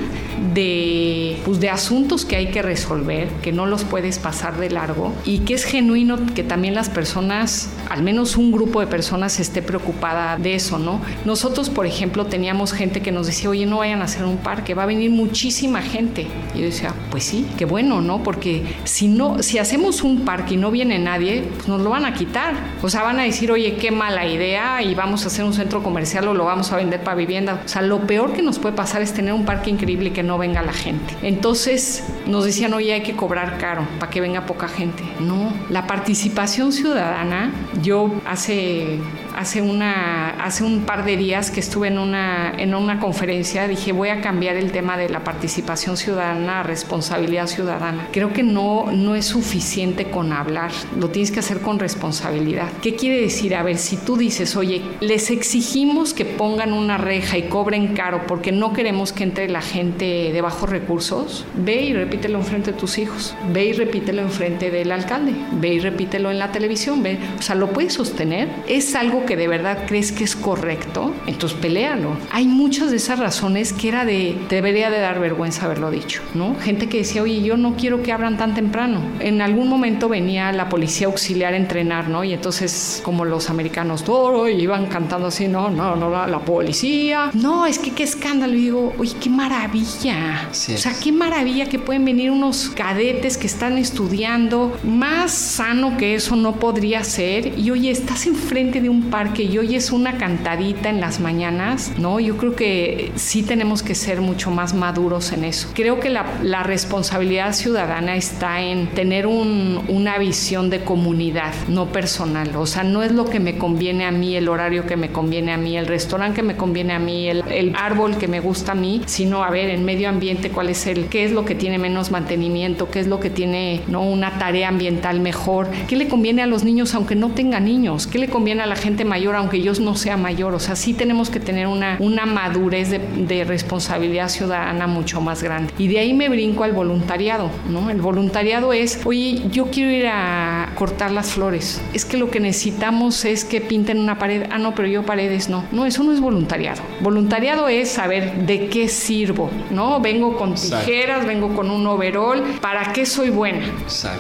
de, 0.53 1.37
pues, 1.45 1.59
de 1.59 1.69
asuntos 1.69 2.25
que 2.25 2.35
hay 2.35 2.47
que 2.47 2.61
resolver, 2.61 3.29
que 3.41 3.51
no 3.51 3.65
los 3.65 3.83
puedes 3.83 4.19
pasar 4.19 4.57
de 4.57 4.69
largo 4.69 5.13
y 5.25 5.39
que 5.39 5.53
es 5.53 5.63
genuino 5.63 5.92
que 6.33 6.43
también 6.43 6.73
las 6.73 6.89
personas, 6.89 7.69
al 7.89 8.01
menos 8.03 8.35
un 8.35 8.51
grupo 8.51 8.79
de 8.79 8.87
personas 8.87 9.39
esté 9.39 9.61
preocupada 9.61 10.37
de 10.37 10.55
eso, 10.55 10.79
¿no? 10.79 10.99
Nosotros, 11.23 11.69
por 11.69 11.85
ejemplo, 11.85 12.25
teníamos 12.25 12.73
gente 12.73 13.01
que 13.01 13.11
nos 13.11 13.27
decía, 13.27 13.49
oye, 13.49 13.65
no 13.65 13.77
vayan 13.77 14.01
a 14.01 14.05
hacer 14.05 14.25
un 14.25 14.37
parque, 14.37 14.73
va 14.73 14.83
a 14.83 14.85
venir 14.85 15.11
muchísima 15.11 15.81
gente. 15.81 16.27
Yo 16.55 16.61
decía, 16.61 16.93
pues 17.11 17.23
sí, 17.23 17.45
qué 17.57 17.65
bueno, 17.65 18.01
¿no? 18.01 18.23
Porque 18.23 18.63
si 18.85 19.07
no, 19.07 19.43
si 19.43 19.59
hacemos 19.59 20.03
un 20.03 20.21
parque 20.25 20.55
y 20.55 20.57
no 20.57 20.71
viene 20.71 20.97
nadie, 20.97 21.43
pues 21.55 21.67
nos 21.67 21.81
lo 21.81 21.91
van 21.91 22.05
a 22.05 22.13
quitar. 22.13 22.55
O 22.81 22.89
sea, 22.89 23.03
van 23.03 23.19
a 23.19 23.23
decir, 23.23 23.51
oye, 23.51 23.75
qué 23.75 23.91
mala 23.91 24.25
idea 24.25 24.81
y 24.81 24.95
vamos 24.95 25.23
a 25.23 25.27
hacer 25.27 25.45
un 25.45 25.53
centro 25.53 25.83
comercial 25.83 26.27
o 26.27 26.33
lo 26.33 26.45
vamos 26.45 26.71
a 26.71 26.77
vender 26.77 27.01
para 27.03 27.15
vivienda. 27.15 27.61
O 27.65 27.67
sea, 27.67 27.81
lo 27.81 28.07
peor 28.07 28.33
que 28.33 28.41
nos 28.41 28.59
puede 28.59 28.75
pasar 28.75 29.01
es 29.01 29.13
tener 29.13 29.33
un 29.33 29.45
parque 29.45 29.69
increíble 29.69 30.09
y 30.09 30.11
que 30.11 30.23
no 30.23 30.37
venga 30.37 30.63
la 30.63 30.73
gente. 30.73 31.15
Entonces 31.21 32.03
nos 32.25 32.45
decían, 32.45 32.73
oye, 32.73 32.93
hay 32.93 33.03
que 33.03 33.15
cobrar 33.15 33.57
caro 33.57 33.87
para 33.99 34.09
que 34.11 34.21
venga 34.21 34.45
poca 34.45 34.67
gente. 34.67 35.03
No, 35.19 35.53
la 35.69 35.82
participación 35.87 36.71
ciudadana, 36.71 37.51
yo 37.81 38.11
hace 38.25 38.99
hace, 39.35 39.61
una, 39.61 40.31
hace 40.43 40.63
un 40.63 40.81
par 40.81 41.05
de 41.05 41.17
días 41.17 41.51
que 41.51 41.59
estuve 41.59 41.87
en 41.87 41.97
una, 41.97 42.53
en 42.57 42.75
una 42.75 42.99
conferencia, 42.99 43.67
dije 43.67 43.91
voy 43.91 44.09
a 44.09 44.21
cambiar 44.21 44.55
el 44.55 44.71
tema 44.71 44.97
de 44.97 45.09
la 45.09 45.23
participación 45.23 45.97
ciudadana 45.97 46.59
a 46.59 46.63
responsabilidad 46.63 47.47
ciudadana. 47.47 48.07
Creo 48.11 48.33
que 48.33 48.43
no, 48.43 48.91
no 48.91 49.15
es 49.15 49.25
suficiente 49.25 50.05
con 50.05 50.33
hablar, 50.33 50.71
lo 50.97 51.09
tienes 51.09 51.31
que 51.31 51.39
hacer 51.39 51.61
con 51.61 51.79
responsabilidad. 51.79 52.69
¿Qué 52.81 52.95
quiere 52.95 53.21
decir? 53.21 53.55
A 53.55 53.63
ver, 53.63 53.77
si 53.77 53.97
tú 53.97 54.17
dices, 54.17 54.55
oye, 54.55 54.81
les 54.99 55.31
exigimos 55.31 56.13
que 56.13 56.25
pongan 56.25 56.73
una 56.73 56.97
reja 56.97 57.37
y 57.37 57.43
cobren 57.43 57.95
caro 57.95 58.23
porque 58.27 58.51
no 58.51 58.73
queremos 58.73 59.13
que 59.13 59.23
entre 59.23 59.49
la 59.49 59.61
gente 59.61 60.31
de 60.31 60.41
bajos 60.41 60.69
recursos, 60.69 61.45
ve 61.55 61.81
y 61.83 61.93
repítelo 61.93 62.39
enfrente 62.39 62.71
de 62.71 62.77
tus 62.77 62.97
hijos, 62.97 63.35
ve 63.51 63.65
y 63.65 63.73
repítelo 63.73 64.21
enfrente 64.21 64.71
del 64.71 64.91
alcalde, 64.91 65.33
ve 65.53 65.73
y 65.75 65.79
repítelo 65.79 66.31
en 66.31 66.39
la 66.39 66.51
televisión, 66.51 67.03
ve, 67.03 67.17
o 67.37 67.41
sea, 67.41 67.55
lo 67.55 67.71
puedes 67.71 67.93
sostener, 67.93 68.49
es 68.67 68.95
algo 68.95 69.22
que 69.25 69.35
de 69.35 69.47
verdad 69.47 69.85
crees 69.87 70.11
que 70.11 70.23
es 70.23 70.35
correcto, 70.35 71.13
entonces 71.27 71.57
pelealo. 71.59 72.17
Hay 72.31 72.47
muchas 72.47 72.91
de 72.91 72.97
esas 72.97 73.19
razones 73.19 73.73
que 73.73 73.87
era 73.87 74.05
de, 74.05 74.37
debería 74.49 74.89
de 74.89 74.99
dar 74.99 75.19
vergüenza 75.19 75.65
haberlo 75.65 75.91
dicho, 75.91 76.21
¿no? 76.33 76.55
Gente 76.59 76.89
que 76.89 76.99
decía, 76.99 77.23
oye, 77.23 77.41
yo 77.41 77.57
no 77.57 77.75
quiero 77.75 78.03
que 78.03 78.11
abran 78.11 78.37
tan 78.37 78.53
temprano. 78.53 79.01
En 79.19 79.41
algún 79.41 79.67
momento 79.67 80.09
venía 80.09 80.51
la 80.51 80.69
policía 80.69 81.07
auxiliar 81.07 81.53
a 81.53 81.57
entrenar, 81.57 82.09
¿no? 82.09 82.23
Y 82.23 82.33
entonces, 82.33 83.01
como 83.03 83.25
los 83.25 83.49
americanos, 83.49 84.03
todo, 84.03 84.47
iban 84.47 84.87
cantando 84.87 85.27
así, 85.27 85.47
no, 85.47 85.69
no, 85.69 85.95
no, 85.95 86.09
la, 86.09 86.39
policía. 86.39 87.31
No, 87.33 87.65
es 87.65 87.79
que 87.79 87.91
qué 87.91 88.03
escándalo. 88.03 88.53
Y 88.53 88.61
digo, 88.63 88.93
oye, 88.97 89.13
qué 89.21 89.29
maravilla. 89.29 90.49
o 90.49 90.53
sea, 90.53 90.93
qué 91.01 91.11
maravilla 91.11 91.67
que 91.67 91.79
pueden 91.79 92.05
venir 92.05 92.31
unos 92.31 92.69
cadetes 92.69 93.37
que 93.37 93.47
están 93.47 93.77
estudiando. 93.77 94.77
Más 94.83 95.31
sano 95.31 95.97
que 95.97 96.15
eso 96.15 96.35
no 96.35 96.55
podría 96.55 97.03
ser. 97.03 97.57
Y 97.57 97.71
oye, 97.71 97.91
estás 97.91 98.25
enfrente 98.25 98.81
de 98.81 98.89
un 98.89 99.09
parque 99.13 99.43
y 99.43 99.59
oyes 99.59 99.91
una 99.91 100.17
cantadita 100.17 100.89
en 100.89 100.99
las 100.99 101.19
mañanas, 101.19 101.91
¿no? 101.99 102.19
Yo 102.19 102.35
creo 102.35 102.55
que 102.55 103.11
sí 103.13 103.43
tenemos 103.43 103.83
que 103.83 103.93
ser 103.93 104.21
mucho 104.21 104.49
más 104.49 104.73
maduros 104.73 105.31
en 105.33 105.43
eso. 105.43 105.69
Creo 105.75 105.99
que 105.99 106.09
la, 106.09 106.25
la 106.41 106.63
responsabilidad 106.63 107.53
ciudadana 107.53 108.15
está 108.15 108.63
en 108.63 108.87
tener 108.87 109.27
un, 109.27 109.81
una 109.87 110.17
visión 110.17 110.71
de 110.71 110.79
comunidad, 110.83 111.53
no 111.67 111.91
personal. 111.91 112.55
O 112.55 112.65
sea, 112.65 112.83
no 112.83 113.03
es 113.03 113.11
lo 113.11 113.25
que 113.25 113.39
me 113.39 113.59
conviene 113.59 114.05
a 114.05 114.11
mí, 114.11 114.35
el 114.35 114.49
horario 114.49 114.87
que 114.87 114.97
me 114.97 115.11
conviene 115.11 115.51
a 115.51 115.57
mí, 115.57 115.77
el 115.77 115.85
restaurante 115.85 116.37
que 116.37 116.41
me 116.41 116.57
conviene 116.57 116.93
a 116.93 116.99
mí, 116.99 117.27
el, 117.27 117.43
el 117.51 117.75
árbol 117.75 118.17
que 118.17 118.27
me 118.27 118.39
gusta 118.39 118.71
a 118.71 118.75
mí, 118.75 119.03
sino 119.05 119.43
a 119.43 119.51
ver 119.51 119.69
en 119.69 119.85
medio 119.85 120.09
ambiente 120.09 120.49
cuál 120.49 120.69
es 120.69 120.87
el, 120.87 121.05
qué 121.05 121.23
es 121.23 121.31
lo 121.31 121.45
que 121.45 121.53
tiene 121.53 121.77
menos 121.77 122.09
mantenimiento, 122.09 122.89
qué 122.89 122.99
es 122.99 123.05
lo 123.05 123.19
que 123.19 123.29
tiene 123.29 123.81
¿no? 123.87 124.01
una 124.01 124.39
tarea 124.39 124.69
ambiental 124.69 125.19
mejor, 125.19 125.69
qué 125.87 125.97
le 125.97 126.07
conviene 126.07 126.41
a 126.41 126.47
los 126.47 126.63
niños 126.63 126.95
aunque 126.95 127.13
no 127.13 127.29
tenga 127.29 127.59
niños, 127.59 128.07
qué 128.07 128.17
le 128.17 128.27
conviene 128.27 128.63
a 128.63 128.65
la 128.65 128.75
gente 128.75 129.02
mayor 129.05 129.35
aunque 129.35 129.61
yo 129.61 129.73
no 129.81 129.95
sea 129.95 130.17
mayor. 130.17 130.53
O 130.53 130.59
sea, 130.59 130.75
sí 130.75 130.93
tenemos 130.93 131.29
que 131.29 131.39
tener 131.39 131.67
una, 131.67 131.97
una 131.99 132.25
madurez 132.25 132.89
de, 132.89 132.99
de 132.99 133.43
responsabilidad 133.43 134.29
ciudadana 134.29 134.87
mucho 134.87 135.21
más 135.21 135.43
grande. 135.43 135.73
Y 135.77 135.87
de 135.87 135.99
ahí 135.99 136.13
me 136.13 136.29
brinco 136.29 136.63
al 136.63 136.73
voluntariado, 136.73 137.49
¿no? 137.69 137.89
El 137.89 138.01
voluntariado 138.01 138.73
es, 138.73 139.01
oye, 139.05 139.43
yo 139.51 139.67
quiero 139.67 139.91
ir 139.91 140.07
a 140.07 140.69
cortar 140.75 141.11
las 141.11 141.31
flores. 141.31 141.81
Es 141.93 142.05
que 142.05 142.17
lo 142.17 142.29
que 142.29 142.39
necesitamos 142.39 143.25
es 143.25 143.45
que 143.45 143.61
pinten 143.61 143.99
una 143.99 144.17
pared. 144.17 144.47
Ah, 144.51 144.57
no, 144.57 144.75
pero 144.75 144.87
yo 144.87 145.05
paredes 145.05 145.49
no. 145.49 145.65
No, 145.71 145.85
eso 145.85 146.03
no 146.03 146.11
es 146.11 146.19
voluntariado. 146.19 146.81
Voluntariado 147.01 147.67
es 147.67 147.89
saber 147.89 148.45
de 148.45 148.67
qué 148.67 148.87
sirvo, 148.87 149.49
¿no? 149.71 149.99
Vengo 149.99 150.37
con 150.37 150.55
tijeras, 150.55 151.25
vengo 151.25 151.55
con 151.55 151.69
un 151.69 151.85
overall, 151.87 152.43
¿para 152.61 152.93
qué 152.93 153.05
soy 153.05 153.29
buena? 153.29 153.65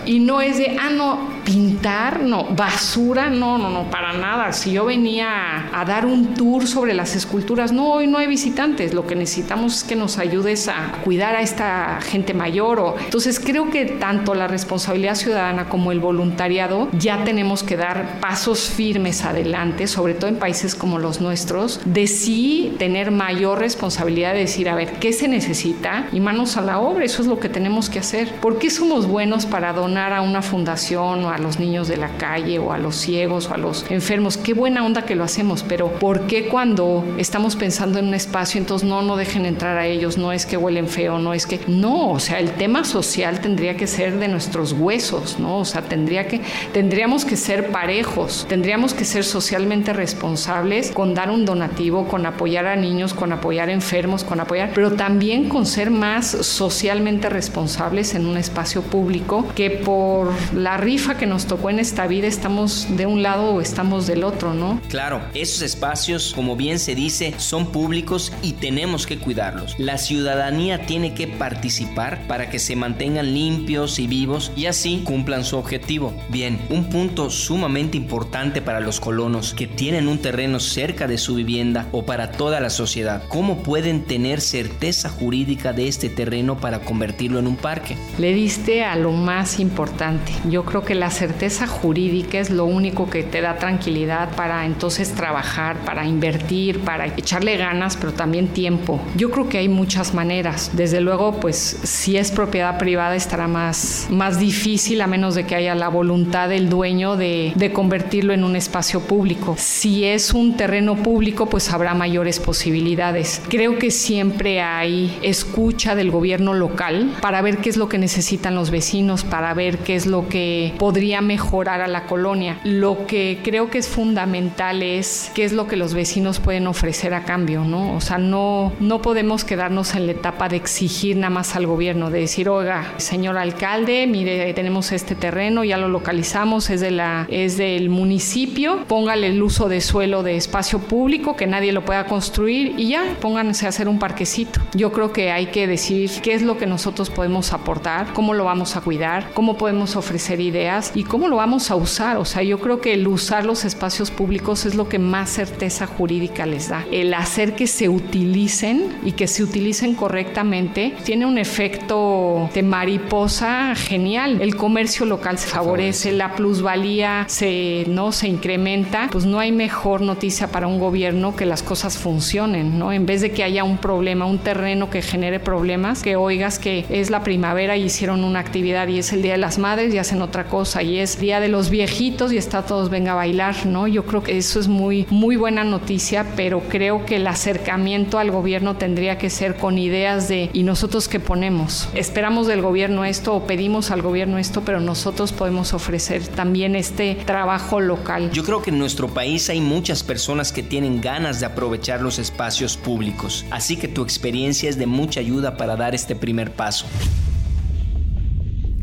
Y 0.05 0.19
no 0.19 0.41
es 0.41 0.57
de, 0.57 0.77
ah, 0.79 0.89
no, 0.89 1.19
pintar, 1.43 2.21
no, 2.21 2.45
basura, 2.45 3.29
no, 3.29 3.57
no, 3.57 3.69
no, 3.69 3.89
para 3.89 4.13
nada. 4.13 4.51
Si 4.53 4.71
yo 4.71 4.85
venía 4.85 5.69
a 5.73 5.85
dar 5.85 6.05
un 6.05 6.33
tour 6.33 6.67
sobre 6.67 6.93
las 6.93 7.15
esculturas, 7.15 7.71
no, 7.71 7.93
hoy 7.93 8.07
no 8.07 8.17
hay 8.17 8.27
visitantes. 8.27 8.93
Lo 8.93 9.05
que 9.05 9.15
necesitamos 9.15 9.77
es 9.77 9.83
que 9.83 9.95
nos 9.95 10.17
ayudes 10.17 10.67
a 10.67 10.93
cuidar 11.03 11.35
a 11.35 11.41
esta 11.41 11.99
gente 12.01 12.33
mayor. 12.33 12.79
O... 12.79 12.95
Entonces 12.97 13.39
creo 13.39 13.69
que 13.69 13.85
tanto 13.85 14.35
la 14.35 14.47
responsabilidad 14.47 15.15
ciudadana 15.15 15.69
como 15.69 15.91
el 15.91 15.99
voluntariado 15.99 16.89
ya 16.93 17.23
tenemos 17.23 17.63
que 17.63 17.77
dar 17.77 18.19
pasos 18.19 18.69
firmes 18.69 19.25
adelante, 19.25 19.87
sobre 19.87 20.13
todo 20.13 20.29
en 20.29 20.37
países 20.37 20.75
como 20.75 20.99
los 20.99 21.21
nuestros, 21.21 21.79
de 21.85 22.07
sí 22.07 22.75
tener 22.79 23.11
mayor 23.11 23.59
responsabilidad 23.59 24.33
de 24.33 24.39
decir, 24.39 24.69
a 24.69 24.75
ver, 24.75 24.93
¿qué 24.99 25.13
se 25.13 25.27
necesita? 25.27 26.07
Y 26.11 26.19
manos 26.19 26.57
a 26.57 26.61
la 26.61 26.79
obra, 26.79 27.05
eso 27.05 27.21
es 27.21 27.27
lo 27.27 27.39
que 27.39 27.49
tenemos 27.49 27.89
que 27.89 27.99
hacer. 27.99 28.33
¿Por 28.35 28.59
qué 28.59 28.69
somos 28.69 29.07
buenos 29.07 29.45
para 29.45 29.73
donar 29.73 30.13
a 30.13 30.21
una 30.21 30.41
fundación 30.41 31.23
o 31.25 31.32
a 31.33 31.37
los 31.37 31.59
niños 31.59 31.87
de 31.87 31.97
la 31.97 32.17
calle 32.17 32.59
o 32.59 32.71
a 32.71 32.77
los 32.77 32.95
ciegos 32.95 33.47
o 33.49 33.53
a 33.53 33.57
los 33.57 33.89
enfermos? 33.89 34.37
Qué 34.37 34.53
buena 34.53 34.85
onda 34.85 35.03
que 35.03 35.15
lo 35.15 35.23
hacemos, 35.23 35.63
pero 35.63 35.89
¿por 35.99 36.27
qué 36.27 36.47
cuando 36.47 37.03
estamos 37.17 37.55
pensando 37.55 37.99
en 37.99 38.07
un 38.07 38.13
espacio, 38.13 38.59
entonces 38.59 38.87
no, 38.87 39.01
no 39.01 39.15
dejen 39.15 39.45
entrar 39.45 39.77
a 39.77 39.87
ellos, 39.87 40.17
no 40.17 40.31
es 40.31 40.45
que 40.45 40.57
huelen 40.57 40.87
feo, 40.87 41.19
no 41.19 41.33
es 41.33 41.45
que... 41.45 41.59
No, 41.67 42.11
o 42.11 42.19
sea, 42.19 42.39
el 42.39 42.51
tema 42.51 42.83
social 42.83 43.39
tendría 43.41 43.75
que 43.75 43.87
ser 43.87 44.19
de 44.19 44.27
nuestros 44.27 44.73
huesos, 44.73 45.39
¿no? 45.39 45.59
O 45.59 45.65
sea, 45.65 45.81
tendría 45.81 46.27
que, 46.27 46.41
tendríamos 46.71 47.25
que 47.25 47.35
ser 47.35 47.71
parejos, 47.71 48.45
tendríamos 48.47 48.93
que 48.93 49.05
ser 49.05 49.23
socialmente 49.23 49.93
responsables 49.93 50.91
con 50.91 51.13
dar 51.13 51.29
un 51.29 51.45
donativo, 51.45 52.07
con 52.07 52.25
apoyar 52.25 52.67
a 52.67 52.75
niños, 52.75 53.13
con 53.13 53.31
apoyar 53.31 53.69
enfermos, 53.69 54.23
con 54.23 54.39
apoyar, 54.39 54.71
pero 54.73 54.93
también 54.93 55.49
con 55.49 55.65
ser 55.65 55.91
más 55.91 56.27
socialmente 56.27 57.29
responsables 57.29 58.15
en 58.15 58.25
un 58.25 58.37
espacio 58.37 58.81
público 58.81 59.45
que 59.55 59.69
por 59.69 60.31
la 60.53 60.77
rifa 60.77 61.17
que 61.17 61.22
nos 61.25 61.45
tocó 61.45 61.69
en 61.69 61.79
esta 61.79 62.07
vida 62.07 62.27
estamos 62.27 62.87
de 62.97 63.05
un 63.05 63.23
lado 63.23 63.55
o 63.55 63.61
estamos 63.61 64.07
del 64.07 64.23
otro, 64.23 64.53
¿no? 64.53 64.81
Claro, 64.89 65.21
esos 65.33 65.61
espacios, 65.61 66.33
como 66.35 66.55
bien 66.55 66.79
se 66.79 66.95
dice, 66.95 67.33
son 67.37 67.71
públicos 67.71 68.31
y 68.41 68.53
tenemos 68.53 69.07
que 69.07 69.17
cuidarlos. 69.17 69.75
La 69.77 69.97
ciudadanía 69.97 70.85
tiene 70.85 71.13
que 71.13 71.27
participar 71.27 72.27
para 72.27 72.49
que 72.49 72.59
se 72.59 72.75
mantengan 72.75 73.33
limpios 73.33 73.99
y 73.99 74.07
vivos 74.07 74.51
y 74.55 74.65
así 74.65 75.01
cumplan 75.03 75.43
su 75.43 75.57
objetivo. 75.57 76.13
Bien, 76.29 76.59
un 76.69 76.89
punto 76.89 77.29
sumamente 77.29 77.97
importante 77.97 78.61
para 78.61 78.79
los 78.79 78.99
colonos 78.99 79.53
que 79.53 79.67
tienen 79.67 80.07
un 80.07 80.19
terreno 80.19 80.59
cerca 80.59 81.07
de 81.07 81.17
su 81.17 81.35
vivienda 81.35 81.87
o 81.91 82.05
para 82.05 82.31
toda 82.31 82.59
la 82.59 82.69
sociedad. 82.69 83.23
¿Cómo 83.29 83.63
pueden 83.63 84.03
tener 84.03 84.41
certeza 84.41 85.09
jurídica 85.09 85.73
de 85.73 85.87
este 85.87 86.09
terreno 86.09 86.57
para 86.57 86.79
convertirlo 86.79 87.39
en 87.39 87.47
un 87.47 87.55
parque? 87.55 87.97
Le 88.17 88.33
diste 88.33 88.83
a 88.83 88.95
lo 88.95 89.11
más 89.11 89.59
importante. 89.59 90.31
Yo 90.49 90.65
creo 90.65 90.83
que 90.83 90.95
la 90.95 91.09
certeza 91.13 91.67
jurídica 91.67 92.39
es 92.39 92.49
lo 92.49 92.65
único 92.65 93.09
que 93.09 93.23
te 93.23 93.41
da 93.41 93.57
tranquilidad 93.57 94.35
para 94.35 94.65
entonces 94.65 95.13
trabajar, 95.13 95.77
para 95.85 96.05
invertir, 96.05 96.79
para 96.81 97.07
echarle 97.07 97.55
ganas, 97.57 97.95
pero 97.95 98.13
también 98.13 98.49
tiempo. 98.49 98.99
Yo 99.15 99.31
creo 99.31 99.47
que 99.47 99.59
hay 99.59 99.69
muchas 99.69 100.13
maneras. 100.13 100.71
Desde 100.73 100.99
luego, 100.99 101.39
pues 101.39 101.79
si 101.83 102.17
es 102.17 102.31
propiedad 102.31 102.77
privada 102.77 103.15
estará 103.15 103.47
más, 103.47 104.07
más 104.09 104.39
difícil 104.39 105.01
a 105.01 105.07
menos 105.07 105.35
de 105.35 105.45
que 105.45 105.55
haya 105.55 105.75
la 105.75 105.87
voluntad 105.87 106.49
del 106.49 106.69
dueño 106.69 107.15
de, 107.15 107.53
de 107.55 107.71
convertirlo 107.71 108.33
en 108.33 108.43
un 108.43 108.55
espacio 108.55 108.99
público. 109.01 109.55
Si 109.57 110.05
es 110.05 110.33
un 110.33 110.57
terreno 110.57 110.95
público, 110.95 111.47
pues 111.47 111.71
habrá 111.71 111.93
mayores 111.93 112.39
posibilidades. 112.39 113.41
Creo 113.49 113.77
que 113.77 113.91
siempre 113.91 114.61
hay 114.61 115.17
escucha 115.21 115.95
del 115.95 116.11
gobierno 116.11 116.53
local 116.53 117.15
para 117.21 117.41
ver 117.41 117.57
qué 117.59 117.69
es 117.69 117.77
lo 117.77 117.89
que 117.89 117.97
necesitan 117.97 118.55
los 118.55 118.71
vecinos, 118.71 119.23
para 119.23 119.53
ver 119.53 119.79
qué 119.79 119.95
es 119.95 120.05
lo 120.05 120.27
que 120.27 120.73
podría 120.77 121.02
mejorar 121.21 121.81
a 121.81 121.87
la 121.87 122.05
colonia. 122.05 122.59
Lo 122.63 123.05
que 123.05 123.39
creo 123.43 123.69
que 123.69 123.77
es 123.77 123.87
fundamental 123.87 124.81
es 124.83 125.31
qué 125.33 125.43
es 125.43 125.53
lo 125.53 125.67
que 125.67 125.75
los 125.75 125.93
vecinos 125.93 126.39
pueden 126.39 126.67
ofrecer 126.67 127.13
a 127.13 127.23
cambio, 127.23 127.63
¿no? 127.63 127.95
O 127.95 128.01
sea, 128.01 128.17
no, 128.17 128.73
no 128.79 129.01
podemos 129.01 129.43
quedarnos 129.43 129.95
en 129.95 130.05
la 130.05 130.13
etapa 130.13 130.49
de 130.49 130.57
exigir 130.57 131.17
nada 131.17 131.29
más 131.29 131.55
al 131.55 131.67
gobierno, 131.67 132.09
de 132.09 132.19
decir, 132.19 132.49
oiga, 132.49 132.93
señor 132.97 133.37
alcalde, 133.37 134.07
mire, 134.07 134.53
tenemos 134.53 134.91
este 134.91 135.15
terreno, 135.15 135.63
ya 135.63 135.77
lo 135.77 135.89
localizamos, 135.89 136.69
es, 136.69 136.81
de 136.81 136.91
la, 136.91 137.25
es 137.29 137.57
del 137.57 137.89
municipio, 137.89 138.85
póngale 138.87 139.27
el 139.27 139.41
uso 139.41 139.69
de 139.69 139.81
suelo 139.81 140.23
de 140.23 140.37
espacio 140.37 140.79
público, 140.79 141.35
que 141.35 141.47
nadie 141.47 141.71
lo 141.71 141.83
pueda 141.85 142.05
construir 142.05 142.75
y 142.77 142.89
ya, 142.89 143.03
pónganse 143.19 143.65
a 143.65 143.69
hacer 143.69 143.87
un 143.87 143.99
parquecito. 143.99 144.61
Yo 144.73 144.91
creo 144.91 145.11
que 145.11 145.31
hay 145.31 145.47
que 145.47 145.67
decir 145.67 146.09
qué 146.21 146.33
es 146.33 146.41
lo 146.41 146.57
que 146.57 146.65
nosotros 146.65 147.09
podemos 147.09 147.53
aportar, 147.53 148.13
cómo 148.13 148.33
lo 148.33 148.45
vamos 148.45 148.75
a 148.75 148.81
cuidar, 148.81 149.31
cómo 149.33 149.57
podemos 149.57 149.95
ofrecer 149.95 150.39
ideas 150.39 150.91
y 150.95 151.03
cómo 151.03 151.27
lo 151.27 151.37
vamos 151.37 151.71
a 151.71 151.75
usar. 151.75 152.17
O 152.17 152.25
sea, 152.25 152.43
yo 152.43 152.59
creo 152.59 152.81
que 152.81 152.93
el 152.93 153.07
usar 153.07 153.45
los 153.45 153.65
espacios 153.65 154.11
públicos 154.11 154.65
es 154.65 154.75
lo 154.75 154.89
que 154.89 154.99
más 154.99 155.29
certeza 155.29 155.87
jurídica 155.87 156.45
les 156.45 156.69
da. 156.69 156.85
El 156.91 157.13
hacer 157.13 157.55
que 157.55 157.67
se 157.67 157.89
utilicen 157.89 158.93
y 159.03 159.13
que 159.13 159.27
se 159.27 159.43
utilicen 159.43 159.95
correctamente 159.95 160.93
tiene 161.03 161.25
un 161.25 161.37
efecto 161.37 162.49
de 162.53 162.63
mariposa 162.63 163.75
genial. 163.75 164.41
El 164.41 164.55
comercio 164.55 165.05
local 165.05 165.37
se 165.37 165.47
favorece, 165.47 166.11
la 166.11 166.35
plusvalía 166.35 167.25
se, 167.27 167.85
¿no? 167.87 168.11
se 168.11 168.27
incrementa, 168.27 169.09
pues 169.11 169.25
no 169.25 169.39
hay 169.39 169.51
mejor 169.51 170.01
noticia 170.01 170.47
para 170.51 170.67
un 170.67 170.79
gobierno 170.79 171.35
que 171.35 171.45
las 171.45 171.63
cosas 171.63 171.97
funcionen, 171.97 172.77
¿no? 172.77 172.91
En 172.91 173.05
vez 173.05 173.21
de 173.21 173.31
que 173.31 173.43
haya 173.43 173.63
un 173.63 173.77
problema, 173.77 174.25
un 174.25 174.39
terreno 174.39 174.89
que 174.89 175.01
genere 175.01 175.39
problemas, 175.39 176.03
que 176.03 176.15
oigas 176.15 176.59
que 176.59 176.85
es 176.89 177.09
la 177.09 177.23
primavera 177.23 177.77
y 177.77 177.83
hicieron 177.83 178.23
una 178.23 178.39
actividad 178.39 178.87
y 178.87 178.99
es 178.99 179.13
el 179.13 179.21
Día 179.21 179.33
de 179.33 179.37
las 179.37 179.57
Madres 179.57 179.93
y 179.93 179.97
hacen 179.97 180.21
otra 180.21 180.45
cosa 180.45 180.82
ahí 180.83 180.99
es 180.99 181.17
Día 181.17 181.39
de 181.39 181.47
los 181.47 181.69
Viejitos 181.69 182.33
y 182.33 182.37
está 182.37 182.63
todos 182.63 182.89
venga 182.89 183.13
a 183.13 183.15
bailar, 183.15 183.65
¿no? 183.65 183.87
Yo 183.87 184.05
creo 184.05 184.21
que 184.21 184.37
eso 184.37 184.59
es 184.59 184.67
muy, 184.67 185.07
muy 185.09 185.37
buena 185.37 185.63
noticia, 185.63 186.25
pero 186.35 186.61
creo 186.67 187.05
que 187.05 187.15
el 187.15 187.27
acercamiento 187.27 188.19
al 188.19 188.31
gobierno 188.31 188.75
tendría 188.75 189.17
que 189.17 189.29
ser 189.29 189.55
con 189.55 189.77
ideas 189.77 190.27
de 190.27 190.49
¿y 190.51 190.63
nosotros 190.63 191.07
qué 191.07 191.21
ponemos? 191.21 191.87
Esperamos 191.93 192.47
del 192.47 192.61
gobierno 192.61 193.05
esto 193.05 193.33
o 193.33 193.47
pedimos 193.47 193.91
al 193.91 194.01
gobierno 194.01 194.37
esto, 194.37 194.63
pero 194.65 194.81
nosotros 194.81 195.31
podemos 195.31 195.73
ofrecer 195.73 196.27
también 196.27 196.75
este 196.75 197.15
trabajo 197.25 197.79
local. 197.79 198.29
Yo 198.31 198.43
creo 198.43 198.61
que 198.61 198.71
en 198.71 198.79
nuestro 198.79 199.07
país 199.07 199.49
hay 199.49 199.61
muchas 199.61 200.03
personas 200.03 200.51
que 200.51 200.63
tienen 200.63 200.99
ganas 200.99 201.39
de 201.39 201.45
aprovechar 201.45 202.01
los 202.01 202.19
espacios 202.19 202.75
públicos, 202.75 203.45
así 203.51 203.77
que 203.77 203.87
tu 203.87 204.03
experiencia 204.03 204.69
es 204.69 204.77
de 204.77 204.85
mucha 204.85 205.21
ayuda 205.21 205.55
para 205.55 205.77
dar 205.77 205.95
este 205.95 206.13
primer 206.13 206.51
paso. 206.51 206.85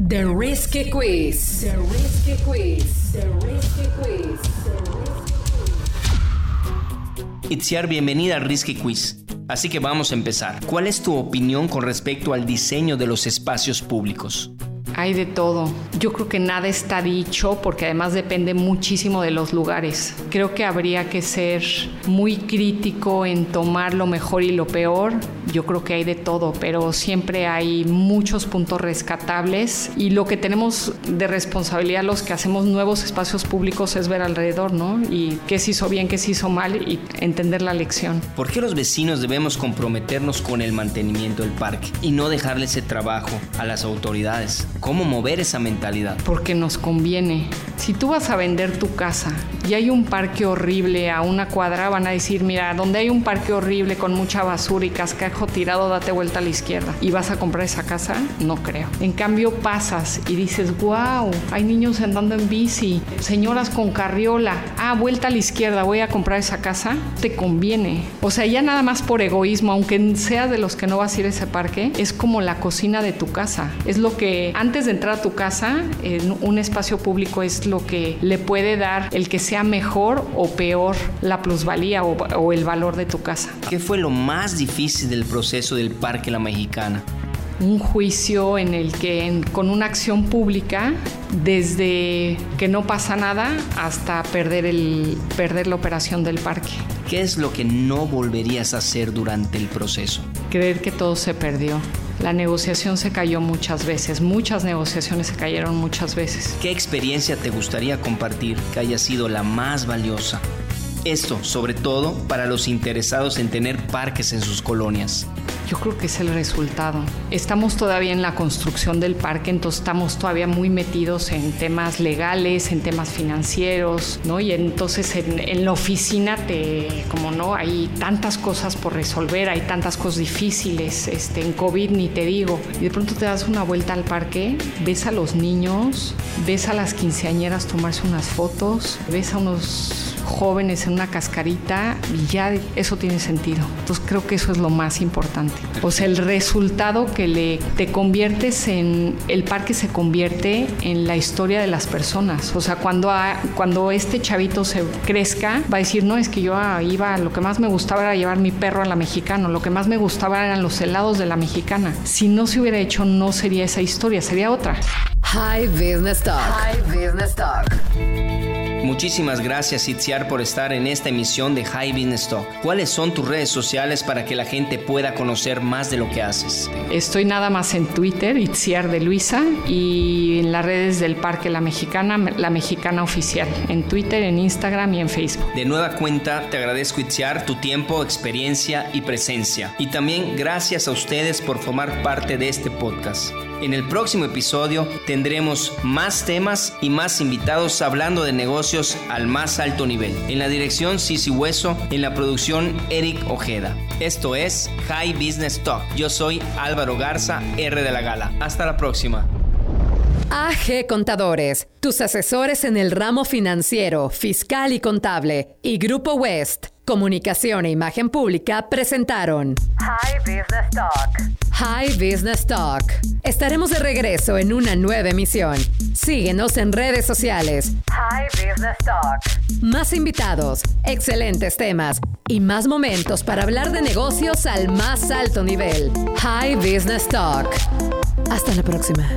The 0.09 0.25
Risky 0.25 0.89
Quiz. 0.89 1.61
The 1.61 1.77
Risky 1.77 2.43
Quiz. 2.43 3.13
The 3.13 3.29
Risky 3.47 3.87
Quiz. 4.01 4.41
Itziar, 7.51 7.87
bienvenida 7.87 8.37
al 8.37 8.47
Risky 8.47 8.77
Quiz. 8.77 9.23
Así 9.47 9.69
que 9.69 9.79
vamos 9.79 10.13
a 10.13 10.15
empezar. 10.15 10.65
¿Cuál 10.65 10.87
es 10.87 11.03
tu 11.03 11.15
opinión 11.15 11.69
con 11.69 11.83
respecto 11.83 12.33
al 12.33 12.47
diseño 12.47 12.97
de 12.97 13.07
los 13.07 13.27
espacios 13.27 13.83
públicos? 13.83 14.53
Hay 14.97 15.13
de 15.13 15.27
todo. 15.27 15.71
Yo 15.99 16.15
creo 16.15 16.31
que 16.31 16.39
nada 16.39 16.67
está 16.69 17.03
dicho 17.03 17.61
porque 17.63 17.85
además 17.85 18.15
depende 18.15 18.55
muchísimo 18.55 19.21
de 19.21 19.33
los 19.33 19.53
lugares. 19.53 20.15
Creo 20.31 20.55
que 20.55 20.65
habría 20.65 21.11
que 21.11 21.21
ser 21.21 21.63
muy 22.07 22.37
crítico 22.37 23.27
en 23.27 23.45
tomar 23.45 23.93
lo 23.93 24.07
mejor 24.07 24.43
y 24.43 24.53
lo 24.53 24.67
peor. 24.67 25.13
Yo 25.53 25.67
creo 25.67 25.85
que 25.85 25.95
hay 25.95 26.05
de 26.05 26.15
todo, 26.15 26.53
pero 26.59 26.93
siempre 26.93 27.47
hay 27.47 27.85
muchos 27.85 28.47
puntos 28.47 28.81
rescatables 28.81 29.91
y 29.97 30.11
lo 30.11 30.25
que 30.27 30.37
tenemos 30.37 30.95
de 31.07 31.27
responsabilidad 31.27 32.03
los 32.03 32.23
que 32.23 32.33
hacemos 32.33 32.67
nuevos 32.67 33.05
espacios 33.05 33.45
públicos 33.45 33.97
es 33.97 34.09
ver 34.09 34.23
alrededor, 34.23 34.73
¿no? 34.73 35.01
Y 35.11 35.39
qué 35.47 35.59
se 35.59 35.73
hizo 35.73 35.89
bien, 35.89 36.09
qué 36.09 36.19
se 36.19 36.33
hizo 36.33 36.49
mal 36.49 36.77
y 36.89 37.01
entender 37.19 37.63
la 37.63 37.75
lección. 37.75 38.21
¿Por 38.37 38.51
qué 38.51 38.61
los 38.61 38.75
vecinos 38.75 39.21
debemos 39.21 39.57
comprometernos 39.57 40.43
con 40.43 40.63
el 40.63 40.73
mantenimiento 40.73 41.43
del 41.43 41.53
parque 41.53 41.89
y 42.03 42.13
no 42.13 42.29
dejarle 42.29 42.67
ese 42.67 42.83
trabajo 42.83 43.31
a 43.59 43.65
las 43.65 43.85
autoridades? 43.85 44.67
cómo 44.81 45.05
mover 45.05 45.41
esa 45.41 45.59
mentalidad. 45.59 46.17
Porque 46.25 46.55
nos 46.55 46.79
conviene. 46.79 47.49
Si 47.77 47.93
tú 47.93 48.09
vas 48.09 48.31
a 48.31 48.37
vender 48.37 48.79
tu 48.79 48.95
casa 48.95 49.33
y 49.69 49.75
hay 49.75 49.91
un 49.91 50.05
parque 50.05 50.47
horrible 50.47 51.11
a 51.11 51.23
una 51.23 51.49
cuadra, 51.49 51.89
van 51.89 52.07
a 52.07 52.11
decir, 52.11 52.43
mira, 52.43 52.75
donde 52.75 52.99
hay 52.99 53.11
un 53.11 53.23
parque 53.23 53.53
horrible 53.53 53.97
con 53.97 54.15
mucha 54.15 54.43
basura 54.43 54.85
y 54.85 54.91
cascajo 54.91 55.40
tirado, 55.47 55.89
date 55.89 56.13
vuelta 56.13 56.39
a 56.39 56.43
la 56.43 56.49
izquierda. 56.49 56.95
¿Y 57.01 57.11
vas 57.11 57.31
a 57.31 57.39
comprar 57.39 57.65
esa 57.65 57.85
casa? 57.85 58.15
No 58.41 58.57
creo. 58.57 58.89
En 59.01 59.13
cambio, 59.13 59.53
pasas 59.53 60.21
y 60.29 60.37
dices, 60.37 60.77
wow, 60.79 61.31
hay 61.51 61.65
niños 61.65 62.01
andando 62.01 62.35
en 62.35 62.49
bici, 62.49 63.03
señoras 63.21 63.71
con 63.71 63.91
carriola, 63.91 64.55
ah, 64.79 64.95
vuelta 64.95 65.29
a 65.29 65.31
la 65.31 65.39
izquierda, 65.39 65.83
voy 65.83 66.01
a 66.01 66.09
comprar 66.09 66.39
esa 66.39 66.61
casa, 66.61 66.97
te 67.21 67.35
conviene. 67.35 68.05
O 68.21 68.31
sea, 68.31 68.47
ya 68.47 68.63
nada 68.63 68.83
más 68.83 69.03
por 69.03 69.23
egoísmo, 69.23 69.73
aunque 69.73 70.17
sea 70.17 70.49
de 70.49 70.59
los 70.59 70.77
que 70.77 70.87
no 70.87 70.99
vas 70.99 71.17
a 71.17 71.21
ir 71.21 71.27
a 71.27 71.31
ese 71.31 71.47
parque, 71.47 71.93
es 71.99 72.13
como 72.13 72.41
la 72.41 72.61
cocina 72.61 73.03
de 73.03 73.13
tu 73.13 73.31
casa. 73.31 73.71
Es 73.87 73.99
lo 73.99 74.17
que 74.17 74.53
antes 74.55 74.85
de 74.85 74.93
entrar 74.93 75.15
a 75.19 75.23
tu 75.23 75.35
casa, 75.35 75.83
en 76.03 76.35
un 76.41 76.59
espacio 76.59 76.99
público 76.99 77.43
es 77.43 77.67
lo 77.67 77.85
que 77.87 78.19
le 78.23 78.39
puede 78.39 78.77
dar 78.77 79.09
el 79.13 79.29
que 79.29 79.39
sea 79.39 79.65
mejor 79.65 80.27
o 80.37 80.51
peor 80.51 80.97
la 81.23 81.43
plusvalía 81.43 82.03
o, 82.03 82.53
el 82.53 82.65
valor 82.65 82.97
de 82.97 83.07
tu 83.07 83.23
casa. 83.23 83.51
¿Qué 83.69 83.79
fue 83.79 83.99
lo 83.99 84.11
más 84.11 84.59
difícil 84.59 85.09
del 85.21 85.29
proceso 85.29 85.77
del 85.77 85.91
Parque 85.91 86.31
La 86.31 86.39
Mexicana? 86.39 87.05
un 87.61 87.79
juicio 87.79 88.57
en 88.57 88.73
el 88.73 88.91
que 88.91 89.43
con 89.53 89.69
una 89.69 89.85
acción 89.85 90.25
pública, 90.25 90.95
desde 91.45 92.39
que 92.57 92.69
no 92.69 92.87
pasa 92.87 93.17
nada 93.17 93.55
hasta 93.77 94.23
perder, 94.23 94.65
el, 94.65 95.19
perder 95.37 95.67
la 95.67 95.75
operación 95.75 96.25
del 96.25 96.39
parque. 96.39 96.71
¿Qué 97.11 97.21
es 97.21 97.37
lo 97.37 97.53
que 97.53 97.67
no 97.67 98.07
volverías 98.07 98.73
a 98.73 98.79
hacer 98.79 99.13
durante 99.13 99.59
el 99.59 99.67
proceso? 99.67 100.23
Creer 100.49 100.81
que 100.81 100.91
todo 100.91 101.17
se 101.17 101.35
perdió. 101.35 101.79
La 102.23 102.33
negociación 102.33 102.97
se 102.97 103.11
cayó 103.13 103.43
muchas 103.43 103.85
veces, 103.85 104.23
muchas 104.23 104.65
negociaciones 104.65 105.27
se 105.27 105.35
cayeron 105.35 105.77
muchas 105.77 106.15
veces. 106.15 106.57
¿Qué 106.63 106.71
experiencia 106.71 107.37
te 107.37 107.51
gustaría 107.51 108.01
compartir 108.01 108.57
que 108.73 108.81
haya 108.81 108.97
sido 108.97 109.29
la 109.29 109.43
más 109.43 109.87
valiosa? 109.87 110.41
Esto, 111.05 111.43
sobre 111.43 111.73
todo, 111.73 112.13
para 112.29 112.45
los 112.45 112.69
interesados 112.69 113.39
en 113.39 113.49
tener 113.49 113.79
parques 113.87 114.35
en 114.35 114.43
sus 114.43 114.61
colonias. 114.61 115.27
Yo 115.67 115.79
creo 115.79 115.97
que 115.97 116.07
es 116.07 116.21
el 116.21 116.29
resultado. 116.35 116.99
Estamos 117.31 117.77
todavía 117.77 118.13
en 118.13 118.23
la 118.23 118.35
construcción 118.35 118.99
del 118.99 119.15
parque, 119.15 119.51
entonces 119.51 119.81
estamos 119.81 120.19
todavía 120.19 120.47
muy 120.47 120.69
metidos 120.69 121.31
en 121.31 121.53
temas 121.53 122.01
legales, 122.01 122.73
en 122.73 122.81
temas 122.81 123.09
financieros, 123.09 124.21
¿no? 124.25 124.41
Y 124.41 124.53
entonces 124.53 125.15
en, 125.15 125.65
la 125.65 125.73
oficina 125.73 126.37
te, 126.37 127.05
como 127.09 127.31
no, 127.31 127.55
hay 127.55 127.89
tantas 127.99 128.37
cosas 128.37 128.75
por 128.77 128.95
resolver, 128.95 129.49
hay 129.49 129.61
tantas 129.61 129.97
cosas 129.97 130.19
difíciles, 130.19 131.07
este, 131.07 131.41
en 131.41 131.53
COVID 131.53 131.91
ni 131.91 132.09
te 132.09 132.27
digo. 132.27 132.61
Y 132.81 132.85
de 132.85 132.91
pronto 132.91 133.15
te 133.15 133.25
das 133.25 133.47
una 133.47 133.63
vuelta 133.63 133.93
al 133.93 134.03
parque, 134.03 134.59
ves 134.85 135.07
a 135.07 135.13
los 135.13 135.37
niños, 135.37 136.15
ves 136.47 136.69
a 136.69 136.75
las 136.75 136.95
quinceañeras 136.95 137.67
tomarse 137.67 138.07
unas 138.07 138.27
fotos, 138.27 138.99
ves 139.09 139.33
a 139.35 139.39
unos 139.39 140.10
jóvenes 140.31 140.87
en 140.87 140.95
una 140.95 141.09
cascarita 141.09 141.97
y 142.15 142.27
ya 142.27 142.53
eso 142.77 142.97
tiene 142.97 143.19
sentido. 143.19 143.67
Entonces 143.81 144.05
creo 144.07 144.27
que 144.27 144.37
eso 144.37 144.53
es 144.53 144.59
lo 144.59 144.71
más 144.71 145.01
importante. 145.01 145.55
O 145.83 145.91
sea, 145.91 146.07
el 146.07 146.17
resultado 146.17 147.07
que 147.13 147.29
le 147.29 147.59
te 147.77 147.91
conviertes 147.91 148.69
en 148.69 149.17
el 149.29 149.45
parque 149.45 149.75
se 149.75 149.89
convierte 149.89 150.67
en 150.83 151.07
la 151.07 151.17
historia 151.17 151.61
de 151.61 151.67
las 151.67 151.87
personas. 151.87 152.55
O 152.55 152.61
sea, 152.61 152.77
cuando 152.77 153.11
cuando 153.55 153.91
este 153.91 154.21
chavito 154.21 154.65
se 154.65 154.85
crezca 155.05 155.63
va 155.73 155.79
a 155.79 155.81
decir, 155.81 156.05
"No, 156.05 156.17
es 156.17 156.29
que 156.29 156.41
yo 156.41 156.55
iba, 156.81 157.19
lo 157.19 157.33
que 157.33 157.41
más 157.41 157.59
me 157.59 157.69
gustaba 157.69 158.03
era 158.03 158.15
llevar 158.15 158.39
mi 158.39 158.53
perro 158.53 158.83
a 158.83 158.85
la 158.87 158.97
mexicana, 158.97 159.49
lo 159.49 159.61
que 159.61 159.71
más 159.71 159.89
me 159.89 159.97
gustaba 159.97 160.45
eran 160.45 160.63
los 160.63 160.81
helados 160.81 161.19
de 161.19 161.27
la 161.27 161.37
mexicana." 161.37 161.93
Si 162.05 162.29
no 162.29 162.47
se 162.47 162.61
hubiera 162.61 162.79
hecho 162.79 163.05
no 163.05 163.33
sería 163.33 163.65
esa 163.65 163.83
historia, 163.83 164.23
sería 164.23 164.51
otra. 164.51 164.77
High 165.23 165.69
Business 165.69 166.23
Talk. 166.23 166.41
High 166.41 166.83
Business 166.83 167.35
Talk. 167.35 167.67
Muchísimas 168.83 169.41
gracias 169.41 169.89
Itziar 169.89 170.27
por 170.27 170.41
estar 170.41 170.73
en 170.73 170.87
esta 170.87 171.11
emisión 171.11 171.55
de 171.55 171.65
High 171.65 171.93
Business 171.93 172.29
Talk. 172.29 172.47
¿Cuáles 172.63 172.89
son 172.89 173.13
tus 173.13 173.29
redes 173.29 173.51
sociales 173.51 174.03
para 174.03 174.25
que 174.25 174.35
la 174.35 174.47
gente 174.47 174.79
pueda 174.79 175.15
conocer 175.15 175.61
más 175.61 175.91
de 175.91 175.99
lo 175.99 176.09
que 176.09 176.23
haces? 176.23 176.71
Estoy 176.91 177.27
nada 177.27 177.51
más 177.51 177.75
en 177.75 177.87
Twitter, 177.87 178.39
Itziar 178.39 178.91
de 178.91 179.01
Luisa, 179.01 179.45
y 179.67 180.39
en 180.39 180.51
las 180.51 180.65
redes 180.65 180.99
del 180.99 181.17
Parque 181.17 181.51
La 181.51 181.61
Mexicana, 181.61 182.17
La 182.37 182.49
Mexicana 182.49 183.03
Oficial, 183.03 183.49
en 183.69 183.83
Twitter, 183.83 184.23
en 184.23 184.39
Instagram 184.39 184.95
y 184.95 185.01
en 185.01 185.09
Facebook. 185.09 185.53
De 185.55 185.65
nueva 185.67 185.97
cuenta, 185.97 186.49
te 186.51 186.57
agradezco 186.57 187.01
Itziar 187.01 187.45
tu 187.45 187.57
tiempo, 187.57 188.03
experiencia 188.03 188.89
y 188.95 189.03
presencia. 189.03 189.75
Y 189.79 189.89
también 189.89 190.37
gracias 190.37 190.89
a 190.89 190.93
ustedes 190.93 191.43
por 191.43 191.59
formar 191.59 192.03
parte 192.03 192.39
de 192.39 192.49
este 192.49 192.71
podcast. 192.71 193.33
En 193.61 193.75
el 193.75 193.87
próximo 193.87 194.25
episodio 194.25 194.89
tendremos 195.07 195.75
más 195.83 196.25
temas 196.25 196.73
y 196.81 196.89
más 196.89 197.21
invitados 197.21 197.83
hablando 197.83 198.25
de 198.25 198.33
negocios 198.33 198.97
al 199.11 199.27
más 199.27 199.59
alto 199.59 199.87
nivel. 199.87 200.17
En 200.29 200.39
la 200.39 200.49
dirección 200.49 200.99
Sisi 200.99 201.31
Hueso, 201.31 201.77
en 201.91 202.01
la 202.01 202.15
producción 202.15 202.75
Eric 202.89 203.19
Ojeda. 203.29 203.77
Esto 204.01 204.35
es 204.35 204.71
High 204.89 205.13
Business 205.13 205.63
Talk. 205.63 205.83
Yo 205.95 206.09
soy 206.09 206.41
Álvaro 206.59 206.97
Garza, 206.97 207.43
R 207.59 207.83
de 207.83 207.91
la 207.91 208.01
Gala. 208.01 208.33
Hasta 208.41 208.65
la 208.65 208.79
próxima. 208.79 209.29
AG 210.31 210.87
Contadores, 210.89 211.69
tus 211.81 212.01
asesores 212.01 212.65
en 212.65 212.79
el 212.79 212.93
ramo 212.93 213.27
financiero, 213.27 214.09
fiscal 214.09 214.73
y 214.73 214.81
contable, 214.81 215.57
y 215.61 215.77
Grupo 215.77 216.15
West 216.15 216.69
Comunicación 216.85 217.67
e 217.67 217.71
Imagen 217.71 218.09
Pública 218.09 218.69
presentaron 218.69 219.55
High 219.79 220.19
Business 220.21 220.71
Talk. 220.73 221.41
High 221.53 221.91
Business 221.91 222.47
Talk. 222.47 222.85
Estaremos 223.23 223.71
de 223.71 223.79
regreso 223.79 224.39
en 224.39 224.53
una 224.53 224.75
nueva 224.75 225.11
emisión. 225.11 225.57
Síguenos 225.95 226.57
en 226.57 226.73
redes 226.73 227.07
sociales. 227.07 227.73
High 227.91 228.29
Business 228.33 228.77
Talk. 228.85 229.21
Más 229.63 229.93
invitados, 229.93 230.63
excelentes 230.85 231.57
temas 231.57 232.01
y 232.29 232.41
más 232.41 232.67
momentos 232.67 233.23
para 233.23 233.43
hablar 233.43 233.73
de 233.73 233.83
negocios 233.83 234.47
al 234.47 234.69
más 234.69 235.11
alto 235.11 235.45
nivel. 235.45 235.93
High 236.17 236.57
Business 236.57 237.07
Talk. 237.09 237.49
Hasta 238.31 238.55
la 238.55 238.63
próxima. 238.63 239.09